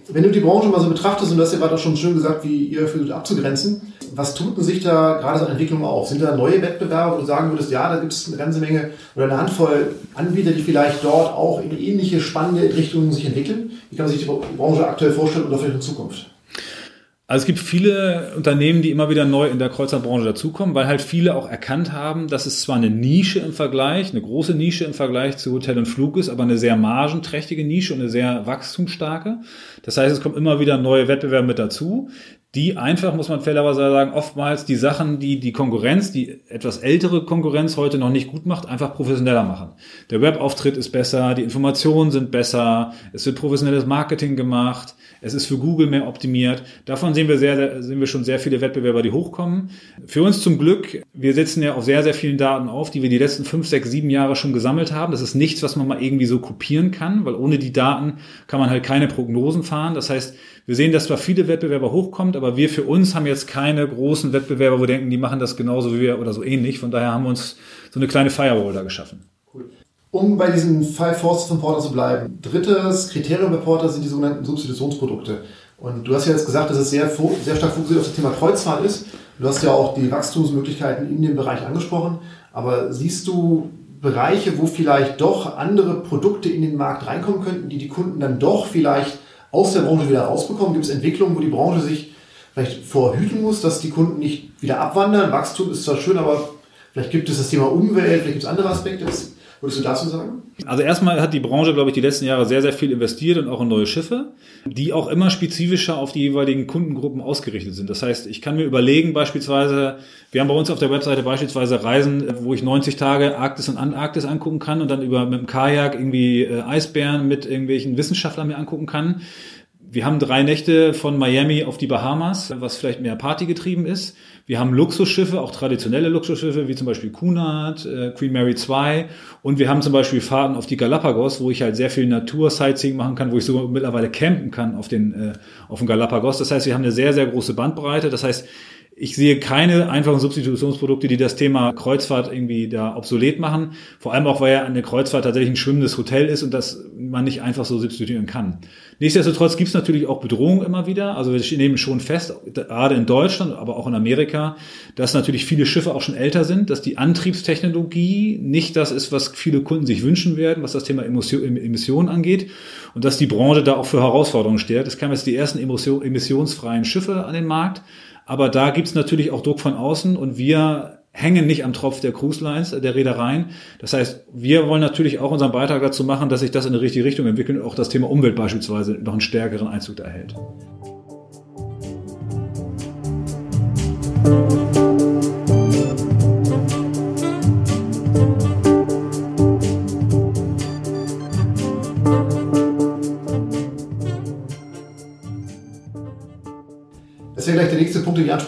Wenn 0.10 0.24
du 0.24 0.30
die 0.30 0.40
Branche 0.40 0.70
mal 0.70 0.80
so 0.80 0.90
betrachtest, 0.90 1.32
und 1.32 1.38
du 1.38 1.44
hast 1.44 1.54
ja 1.54 1.60
gerade 1.60 1.74
auch 1.74 1.80
schon 1.80 1.98
schön 1.98 2.14
gesagt, 2.14 2.44
wie 2.44 2.66
ihr 2.66 2.88
versucht 2.88 3.12
abzugrenzen, 3.12 3.94
was 4.14 4.36
tut 4.36 4.58
denn 4.58 4.64
sich 4.64 4.84
da 4.84 5.18
gerade 5.20 5.40
so 5.40 5.46
an 5.46 5.52
Entwicklung 5.52 5.84
auf? 5.84 6.08
Sind 6.08 6.22
da 6.22 6.36
neue 6.36 6.62
Wettbewerber, 6.62 7.16
wo 7.16 7.22
du 7.22 7.26
sagen 7.26 7.52
würdest, 7.52 7.72
ja, 7.72 7.94
da 7.94 8.00
gibt 8.00 8.14
es 8.14 8.28
eine 8.28 8.38
ganze 8.38 8.60
Menge 8.60 8.92
oder 9.16 9.26
eine 9.26 9.38
Handvoll 9.38 9.96
Anbieter, 10.14 10.52
die 10.52 10.62
vielleicht 10.62 11.04
dort 11.04 11.34
auch 11.34 11.62
in 11.62 11.78
ähnliche 11.78 12.20
spannende 12.20 12.76
Richtungen 12.76 13.12
sich 13.12 13.26
entwickeln? 13.26 13.72
Wie 13.90 13.96
kann 13.96 14.06
man 14.06 14.16
sich 14.16 14.26
die 14.26 14.58
Branche 14.58 14.88
aktuell 14.88 15.12
vorstellen 15.12 15.48
oder 15.48 15.58
vielleicht 15.58 15.76
in 15.76 15.82
Zukunft? 15.82 16.28
Also 17.32 17.44
es 17.44 17.48
gibt 17.48 17.60
viele 17.60 18.34
Unternehmen, 18.36 18.82
die 18.82 18.92
immer 18.92 19.10
wieder 19.10 19.24
neu 19.24 19.48
in 19.48 19.58
der 19.58 19.70
Kreuzfahrtbranche 19.70 20.26
dazukommen, 20.26 20.76
weil 20.76 20.88
halt 20.88 21.02
viele 21.02 21.34
auch 21.34 21.50
erkannt 21.50 21.94
haben, 21.94 22.28
dass 22.28 22.46
es 22.46 22.60
zwar 22.60 22.76
eine 22.76 22.90
Nische 22.90 23.40
im 23.40 23.54
Vergleich, 23.54 24.12
eine 24.12 24.20
große 24.20 24.54
Nische 24.54 24.84
im 24.84 24.94
Vergleich 24.94 25.38
zu 25.38 25.54
Hotel 25.54 25.78
und 25.78 25.86
Flug 25.86 26.18
ist, 26.18 26.28
aber 26.28 26.44
eine 26.44 26.58
sehr 26.58 26.76
margenträchtige 26.76 27.64
Nische 27.64 27.94
und 27.94 28.02
eine 28.02 28.10
sehr 28.10 28.46
wachstumsstarke. 28.48 29.38
Das 29.82 29.96
heißt, 29.96 30.14
es 30.14 30.20
kommen 30.20 30.36
immer 30.36 30.60
wieder 30.60 30.78
neue 30.78 31.08
Wettbewerber 31.08 31.48
mit 31.48 31.58
dazu, 31.58 32.10
die 32.54 32.76
einfach, 32.76 33.16
muss 33.16 33.30
man 33.30 33.40
fairerweise 33.40 33.80
sagen, 33.80 34.12
oftmals 34.12 34.66
die 34.66 34.76
Sachen, 34.76 35.20
die 35.20 35.40
die 35.40 35.54
Konkurrenz, 35.54 36.12
die 36.12 36.42
etwas 36.50 36.80
ältere 36.80 37.24
Konkurrenz 37.24 37.78
heute 37.78 37.98
noch 37.98 38.10
nicht 38.10 38.30
gut 38.30 38.46
macht, 38.46 38.68
einfach 38.68 38.94
professioneller 38.94 39.44
machen. 39.44 39.70
Der 40.10 40.22
Webauftritt 40.22 40.76
ist 40.76 40.90
besser, 40.90 41.34
die 41.34 41.44
Informationen 41.44 42.12
sind 42.12 42.30
besser, 42.30 42.94
es 43.14 43.26
wird 43.26 43.38
professionelles 43.38 43.86
Marketing 43.86 44.36
gemacht, 44.36 44.96
es 45.22 45.34
ist 45.34 45.46
für 45.46 45.60
Google 45.60 45.88
mehr 45.88 46.08
optimiert. 46.08 46.64
Davon 46.84 47.14
sehen 47.14 47.30
wir 47.30 47.38
sehr, 47.38 47.82
sehen 47.82 48.02
wir 48.02 48.08
schon 48.08 48.26
sehr 48.26 48.40
viele 48.40 48.60
Wettbewerber, 48.60 49.02
die 49.02 49.12
hochkommen. 49.12 49.70
Für 50.06 50.24
uns 50.24 50.42
zum 50.42 50.58
Glück, 50.58 51.04
wir 51.14 51.34
setzen 51.34 51.64
ja 51.64 51.76
auf 51.76 51.86
sehr, 51.86 52.04
sehr 52.04 52.16
vielen 52.16 52.38
Daten 52.38 52.68
auf, 52.68 52.92
die 52.92 53.02
wir 53.02 53.10
die 53.10 53.20
letzten 53.20 53.46
fünf, 53.46 53.68
sechs, 53.68 53.92
sieben 53.92 54.10
Jahre 54.10 54.36
schon 54.36 54.52
gesammelt 54.52 54.92
haben. 54.92 55.12
Das 55.12 55.22
ist 55.22 55.36
nichts, 55.36 55.64
was 55.64 55.78
man 55.78 55.88
mal 55.88 56.02
irgendwie 56.02 56.26
so 56.26 56.40
kopieren 56.40 56.92
kann, 56.92 57.24
weil 57.24 57.36
ohne 57.36 57.60
die 57.60 57.72
Daten 57.72 58.16
kann 58.48 58.60
man 58.60 58.70
halt 58.70 58.84
keine 58.84 59.08
Prognosen 59.08 59.64
fahren. 59.64 59.94
Das 59.94 60.10
heißt, 60.10 60.36
wir 60.66 60.76
sehen, 60.76 60.92
dass 60.92 61.06
zwar 61.06 61.18
viele 61.18 61.48
Wettbewerber 61.48 61.92
hochkommt, 61.92 62.36
aber 62.42 62.58
wir 62.58 62.70
für 62.70 62.84
uns 62.84 63.14
haben 63.14 63.28
jetzt 63.28 63.48
keine 63.48 63.88
großen 63.88 64.34
Wettbewerber, 64.34 64.78
wo 64.78 64.82
wir 64.82 64.88
denken, 64.88 65.10
die 65.10 65.18
machen 65.18 65.40
das 65.40 65.56
genauso 65.56 65.94
wie 65.94 66.00
wir 66.00 66.20
oder 66.20 66.34
so 66.34 66.44
ähnlich. 66.44 66.80
Von 66.80 66.90
daher 66.90 67.12
haben 67.12 67.24
wir 67.24 67.30
uns 67.30 67.58
so 67.92 68.00
eine 68.00 68.08
kleine 68.08 68.32
Firewall 68.32 68.74
da 68.74 68.82
geschaffen. 68.82 69.24
Um 70.10 70.38
bei 70.38 70.50
diesen 70.50 70.84
Five 70.84 71.20
Forces 71.20 71.48
von 71.48 71.62
Porter 71.62 71.82
zu 71.82 71.92
bleiben. 71.92 72.40
Drittes 72.42 73.10
Kriterium 73.10 73.52
bei 73.52 73.58
Porter 73.58 73.90
sind 73.90 74.04
die 74.04 74.10
sogenannten 74.10 74.44
Substitutionsprodukte. 74.44 75.42
Und 75.78 76.08
du 76.08 76.14
hast 76.14 76.26
ja 76.26 76.34
jetzt 76.34 76.46
gesagt, 76.46 76.70
dass 76.70 76.78
es 76.78 76.90
sehr, 76.90 77.10
sehr 77.10 77.56
stark 77.56 77.74
fokussiert 77.74 78.00
auf 78.00 78.08
das 78.08 78.16
Thema 78.16 78.32
Kreuzfahrt 78.32 78.84
ist. 78.86 79.06
Du 79.40 79.48
hast 79.48 79.64
ja 79.64 79.72
auch 79.72 79.96
die 79.96 80.12
Wachstumsmöglichkeiten 80.12 81.10
in 81.10 81.22
dem 81.22 81.36
Bereich 81.36 81.66
angesprochen. 81.66 82.20
Aber 82.54 82.92
siehst 82.92 83.28
du 83.28 83.70
Bereiche, 84.02 84.58
wo 84.58 84.66
vielleicht 84.66 85.22
doch 85.22 85.58
andere 85.58 86.02
Produkte 86.02 86.50
in 86.50 86.62
den 86.62 86.76
Markt 86.76 87.08
reinkommen 87.08 87.44
könnten, 87.44 87.70
die 87.70 87.78
die 87.78 87.88
Kunden 87.88 88.20
dann 88.20 88.40
doch 88.40 88.66
vielleicht 88.66 89.20
aus 89.52 89.74
der 89.74 89.82
Branche 89.82 90.10
wieder 90.10 90.24
rausbekommen? 90.24 90.74
Gibt 90.74 90.86
es 90.86 90.92
Entwicklungen, 90.92 91.36
wo 91.36 91.40
die 91.40 91.48
Branche 91.48 91.82
sich 91.82 92.11
vielleicht 92.54 92.84
vorhüten 92.84 93.42
muss, 93.42 93.62
dass 93.62 93.80
die 93.80 93.90
Kunden 93.90 94.20
nicht 94.20 94.50
wieder 94.62 94.80
abwandern? 94.80 95.32
Wachstum 95.32 95.72
ist 95.72 95.84
zwar 95.84 95.98
schön, 95.98 96.18
aber 96.18 96.50
vielleicht 96.94 97.12
gibt 97.12 97.30
es 97.30 97.38
das 97.38 97.50
Thema 97.50 97.72
Umwelt, 97.72 98.06
vielleicht 98.06 98.26
gibt 98.26 98.44
es 98.44 98.46
andere 98.46 98.70
Aspekte. 98.70 99.06
Würdest 99.62 99.80
du 99.80 99.84
dazu 99.84 100.10
sagen? 100.10 100.42
Also 100.66 100.82
erstmal 100.82 101.22
hat 101.22 101.36
die 101.36 101.40
Branche, 101.40 101.76
glaube 101.76 101.92
ich, 101.92 101.94
die 101.94 102.02
letzten 102.02 102.26
Jahre 102.26 102.48
sehr, 102.48 102.64
sehr 102.64 102.74
viel 102.74 102.92
investiert 102.92 103.38
und 103.38 103.48
auch 103.48 103.62
in 103.62 103.68
neue 103.68 103.86
Schiffe, 103.86 104.32
die 104.66 104.92
auch 104.92 105.08
immer 105.08 105.30
spezifischer 105.30 105.98
auf 105.98 106.12
die 106.12 106.22
jeweiligen 106.22 106.66
Kundengruppen 106.66 107.22
ausgerichtet 107.22 107.76
sind. 107.76 107.88
Das 107.88 108.02
heißt, 108.02 108.26
ich 108.26 108.42
kann 108.42 108.56
mir 108.56 108.64
überlegen, 108.64 109.14
beispielsweise, 109.14 109.98
wir 110.32 110.42
haben 110.42 110.48
bei 110.48 110.56
uns 110.56 110.72
auf 110.72 110.80
der 110.80 110.90
Webseite 110.90 111.22
beispielsweise 111.22 111.84
Reisen, 111.84 112.24
wo 112.40 112.56
ich 112.56 112.64
90 112.64 112.96
Tage 112.96 113.38
Arktis 113.38 113.70
und 113.70 113.78
Antarktis 113.78 114.26
angucken 114.26 114.58
kann 114.58 114.82
und 114.82 114.90
dann 114.90 115.04
über 115.04 115.28
mit 115.28 115.42
dem 115.42 115.46
Kajak 115.46 115.94
irgendwie 115.94 116.44
äh, 116.44 116.62
Eisbären 116.62 117.28
mit 117.28 117.46
irgendwelchen 117.46 117.98
Wissenschaftlern 117.98 118.48
mir 118.48 118.58
angucken 118.58 118.88
kann. 118.88 119.22
Wir 119.94 120.06
haben 120.06 120.20
drei 120.20 120.42
Nächte 120.44 120.94
von 120.94 121.18
Miami 121.18 121.66
auf 121.66 121.78
die 121.78 121.86
Bahamas, 121.86 122.54
was 122.62 122.78
vielleicht 122.78 123.02
mehr 123.02 123.18
Party 123.18 123.46
getrieben 123.46 123.86
ist. 123.86 124.16
Wir 124.46 124.58
haben 124.58 124.74
Luxusschiffe, 124.74 125.42
auch 125.42 125.52
traditionelle 125.52 126.08
Luxusschiffe, 126.08 126.70
wie 126.70 126.76
zum 126.76 126.88
Beispiel 126.88 127.10
Cunard, 127.10 127.86
äh, 127.86 128.12
Queen 128.12 128.32
Mary 128.32 128.56
2. 128.56 129.10
Und 129.42 129.60
wir 129.60 129.68
haben 129.68 129.82
zum 129.82 129.92
Beispiel 129.92 130.22
Fahrten 130.22 130.56
auf 130.56 130.66
die 130.66 130.78
Galapagos, 130.78 131.42
wo 131.42 131.52
ich 131.52 131.62
halt 131.62 131.76
sehr 131.76 131.90
viel 131.90 132.08
Natur-Sightseeing 132.08 132.96
machen 132.96 133.16
kann, 133.16 133.34
wo 133.34 133.38
ich 133.38 133.44
sogar 133.44 133.68
mittlerweile 133.68 134.10
campen 134.10 134.50
kann 134.50 134.76
auf 134.76 134.88
den, 134.88 135.14
äh, 135.14 135.34
auf 135.68 135.80
den 135.80 135.90
Galapagos. 135.90 136.38
Das 136.38 136.52
heißt, 136.52 136.66
wir 136.68 136.74
haben 136.74 136.84
eine 136.84 136.94
sehr, 136.94 137.12
sehr 137.12 137.28
große 137.28 137.54
Bandbreite. 137.54 138.10
Das 138.10 138.24
heißt, 138.24 138.48
Ich 139.04 139.16
sehe 139.16 139.40
keine 139.40 139.90
einfachen 139.90 140.20
Substitutionsprodukte, 140.20 141.08
die 141.08 141.18
das 141.18 141.36
Thema 141.36 141.74
Kreuzfahrt 141.74 142.32
irgendwie 142.32 142.70
da 142.70 142.96
obsolet 142.96 143.40
machen. 143.40 143.72
Vor 143.98 144.14
allem 144.14 144.28
auch, 144.28 144.42
weil 144.42 144.54
ja 144.54 144.64
eine 144.64 144.84
Kreuzfahrt 144.84 145.24
tatsächlich 145.24 145.50
ein 145.50 145.56
schwimmendes 145.56 145.98
Hotel 145.98 146.28
ist 146.28 146.44
und 146.44 146.54
das 146.54 146.86
man 146.96 147.24
nicht 147.24 147.42
einfach 147.42 147.66
so 147.66 147.80
substituieren 147.80 148.28
kann. 148.28 148.60
Nichtsdestotrotz 149.00 149.58
gibt 149.58 149.70
es 149.70 149.74
natürlich 149.74 150.06
auch 150.06 150.22
Bedrohungen 150.22 150.64
immer 150.64 150.86
wieder. 150.86 151.18
Also 151.18 151.34
wir 151.34 151.58
nehmen 151.58 151.80
schon 151.80 152.00
fest, 152.00 152.36
gerade 152.54 152.94
in 152.94 153.08
Deutschland, 153.08 153.54
aber 153.54 153.76
auch 153.76 153.88
in 153.88 153.96
Amerika, 153.96 154.56
dass 154.94 155.16
natürlich 155.16 155.46
viele 155.46 155.66
Schiffe 155.66 155.96
auch 155.96 156.02
schon 156.04 156.14
älter 156.14 156.44
sind, 156.44 156.70
dass 156.70 156.84
die 156.84 157.00
Antriebstechnologie 157.00 158.38
nicht 158.40 158.76
das 158.76 158.92
ist, 158.92 159.12
was 159.12 159.30
viele 159.30 159.62
Kunden 159.62 159.88
sich 159.88 160.04
wünschen 160.04 160.38
werden, 160.38 160.62
was 160.62 160.74
das 160.74 160.84
Thema 160.84 161.04
Emissionen 161.04 162.08
angeht 162.08 162.52
und 162.94 163.04
dass 163.04 163.18
die 163.18 163.26
Branche 163.26 163.64
da 163.64 163.78
auch 163.78 163.88
für 163.88 164.02
Herausforderungen 164.02 164.60
steht. 164.60 164.86
Es 164.86 165.00
kamen 165.00 165.14
jetzt 165.14 165.26
die 165.26 165.36
ersten 165.36 165.58
emissionsfreien 165.58 166.86
Schiffe 166.86 167.26
an 167.26 167.34
den 167.34 167.48
Markt. 167.48 167.82
Aber 168.26 168.50
da 168.50 168.70
gibt's 168.70 168.96
natürlich 168.96 169.32
auch 169.32 169.42
Druck 169.42 169.60
von 169.60 169.74
außen 169.76 170.16
und 170.16 170.38
wir 170.38 171.00
hängen 171.12 171.46
nicht 171.46 171.66
am 171.66 171.74
Tropf 171.74 172.00
der 172.00 172.14
Cruise 172.14 172.44
Lines, 172.44 172.72
der 172.72 172.96
Reedereien. 172.96 173.48
Das 173.80 173.94
heißt, 173.94 174.26
wir 174.34 174.68
wollen 174.68 174.82
natürlich 174.82 175.20
auch 175.20 175.32
unseren 175.32 175.52
Beitrag 175.52 175.82
dazu 175.82 176.04
machen, 176.04 176.30
dass 176.30 176.40
sich 176.40 176.52
das 176.52 176.66
in 176.66 176.74
die 176.74 176.80
richtige 176.80 177.04
Richtung 177.04 177.28
entwickelt 177.28 177.60
und 177.60 177.66
auch 177.66 177.76
das 177.76 177.90
Thema 177.90 178.10
Umwelt 178.10 178.36
beispielsweise 178.36 178.94
noch 178.94 179.12
einen 179.12 179.22
stärkeren 179.22 179.68
Einzug 179.68 180.00
erhält. 180.00 180.36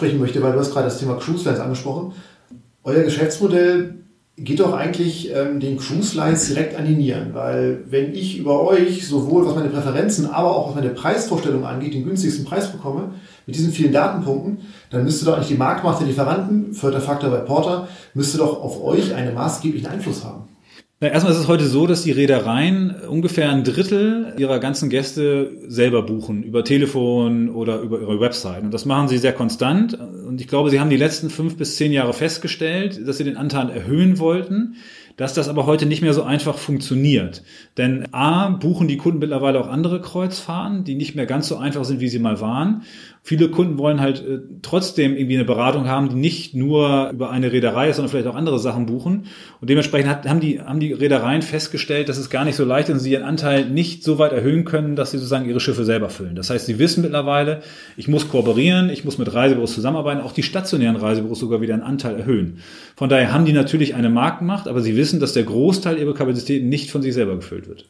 Ansprechen 0.04 0.20
möchte, 0.20 0.42
weil 0.42 0.52
du 0.52 0.58
hast 0.58 0.72
gerade 0.72 0.86
das 0.86 0.98
Thema 0.98 1.14
Cruise 1.14 1.44
Lines 1.44 1.60
angesprochen. 1.60 2.12
Euer 2.82 3.02
Geschäftsmodell 3.02 3.94
geht 4.36 4.60
doch 4.60 4.74
eigentlich 4.74 5.30
ähm, 5.34 5.60
den 5.60 5.78
Cruise 5.78 6.16
Lines 6.16 6.48
direkt 6.48 6.76
an 6.76 6.84
die 6.84 6.96
Nieren, 6.96 7.32
weil 7.32 7.84
wenn 7.88 8.12
ich 8.12 8.36
über 8.36 8.66
euch 8.66 9.06
sowohl 9.06 9.46
was 9.46 9.54
meine 9.54 9.68
Präferenzen, 9.68 10.26
aber 10.26 10.56
auch 10.56 10.68
was 10.68 10.74
meine 10.74 10.90
Preisvorstellung 10.90 11.64
angeht, 11.64 11.94
den 11.94 12.04
günstigsten 12.04 12.44
Preis 12.44 12.70
bekomme, 12.70 13.12
mit 13.46 13.56
diesen 13.56 13.72
vielen 13.72 13.92
Datenpunkten, 13.92 14.58
dann 14.90 15.04
müsste 15.04 15.24
doch 15.24 15.34
eigentlich 15.34 15.48
die 15.48 15.54
Marktmacht 15.54 16.00
der 16.00 16.08
Lieferanten, 16.08 16.74
vierter 16.74 17.00
Faktor 17.00 17.30
bei 17.30 17.38
Porter, 17.38 17.88
müsste 18.12 18.38
doch 18.38 18.60
auf 18.60 18.82
euch 18.82 19.14
einen 19.14 19.34
maßgeblichen 19.34 19.88
Einfluss 19.88 20.24
haben. 20.24 20.48
Na, 21.00 21.08
erstmal 21.08 21.32
ist 21.32 21.40
es 21.40 21.48
heute 21.48 21.66
so, 21.66 21.86
dass 21.86 22.04
die 22.04 22.12
Reedereien 22.12 22.94
ungefähr 23.08 23.50
ein 23.50 23.64
Drittel 23.64 24.34
ihrer 24.38 24.60
ganzen 24.60 24.90
Gäste 24.90 25.50
selber 25.66 26.02
buchen, 26.02 26.44
über 26.44 26.64
Telefon 26.64 27.50
oder 27.50 27.80
über 27.80 28.00
ihre 28.00 28.20
Website. 28.20 28.62
Und 28.62 28.72
das 28.72 28.84
machen 28.84 29.08
sie 29.08 29.18
sehr 29.18 29.32
konstant. 29.32 29.98
Und 29.98 30.40
ich 30.40 30.46
glaube, 30.46 30.70
sie 30.70 30.78
haben 30.78 30.90
die 30.90 30.96
letzten 30.96 31.30
fünf 31.30 31.56
bis 31.56 31.76
zehn 31.76 31.92
Jahre 31.92 32.12
festgestellt, 32.12 33.06
dass 33.06 33.18
sie 33.18 33.24
den 33.24 33.36
Anteil 33.36 33.70
erhöhen 33.70 34.18
wollten 34.20 34.76
dass 35.16 35.34
das 35.34 35.48
aber 35.48 35.66
heute 35.66 35.86
nicht 35.86 36.02
mehr 36.02 36.14
so 36.14 36.22
einfach 36.22 36.58
funktioniert. 36.58 37.42
Denn 37.76 38.06
A, 38.12 38.48
buchen 38.48 38.88
die 38.88 38.96
Kunden 38.96 39.20
mittlerweile 39.20 39.60
auch 39.60 39.68
andere 39.68 40.00
Kreuzfahrten, 40.00 40.84
die 40.84 40.96
nicht 40.96 41.14
mehr 41.14 41.26
ganz 41.26 41.48
so 41.48 41.56
einfach 41.56 41.84
sind, 41.84 42.00
wie 42.00 42.08
sie 42.08 42.18
mal 42.18 42.40
waren. 42.40 42.82
Viele 43.26 43.48
Kunden 43.48 43.78
wollen 43.78 44.02
halt 44.02 44.20
äh, 44.20 44.40
trotzdem 44.60 45.16
irgendwie 45.16 45.36
eine 45.36 45.46
Beratung 45.46 45.88
haben, 45.88 46.10
die 46.10 46.14
nicht 46.14 46.54
nur 46.54 47.08
über 47.10 47.30
eine 47.30 47.52
Reederei 47.52 47.88
ist, 47.88 47.96
sondern 47.96 48.10
vielleicht 48.10 48.26
auch 48.26 48.34
andere 48.34 48.58
Sachen 48.58 48.84
buchen. 48.84 49.28
Und 49.62 49.70
dementsprechend 49.70 50.10
hat, 50.10 50.28
haben, 50.28 50.40
die, 50.40 50.60
haben 50.60 50.78
die 50.78 50.92
Reedereien 50.92 51.40
festgestellt, 51.40 52.10
dass 52.10 52.18
es 52.18 52.28
gar 52.28 52.44
nicht 52.44 52.56
so 52.56 52.66
leicht 52.66 52.90
ist 52.90 52.96
und 52.96 53.00
sie 53.00 53.12
ihren 53.12 53.22
Anteil 53.22 53.64
nicht 53.64 54.04
so 54.04 54.18
weit 54.18 54.32
erhöhen 54.32 54.66
können, 54.66 54.94
dass 54.94 55.12
sie 55.12 55.16
sozusagen 55.16 55.48
ihre 55.48 55.60
Schiffe 55.60 55.86
selber 55.86 56.10
füllen. 56.10 56.34
Das 56.34 56.50
heißt, 56.50 56.66
sie 56.66 56.78
wissen 56.78 57.00
mittlerweile, 57.00 57.62
ich 57.96 58.08
muss 58.08 58.28
kooperieren, 58.28 58.90
ich 58.90 59.06
muss 59.06 59.16
mit 59.16 59.32
Reisebüros 59.32 59.72
zusammenarbeiten, 59.72 60.20
auch 60.20 60.32
die 60.32 60.42
stationären 60.42 60.96
Reisebüros 60.96 61.38
sogar 61.38 61.62
wieder 61.62 61.72
einen 61.72 61.82
Anteil 61.82 62.16
erhöhen. 62.16 62.58
Von 62.94 63.08
daher 63.08 63.32
haben 63.32 63.46
die 63.46 63.54
natürlich 63.54 63.94
eine 63.94 64.10
Marktmacht, 64.10 64.68
aber 64.68 64.82
sie 64.82 64.96
wissen, 64.96 65.03
dass 65.20 65.32
der 65.32 65.44
Großteil 65.44 65.98
ihrer 65.98 66.14
Kapazitäten 66.14 66.68
nicht 66.68 66.90
von 66.90 67.02
sich 67.02 67.14
selber 67.14 67.36
gefüllt 67.36 67.68
wird. 67.68 67.86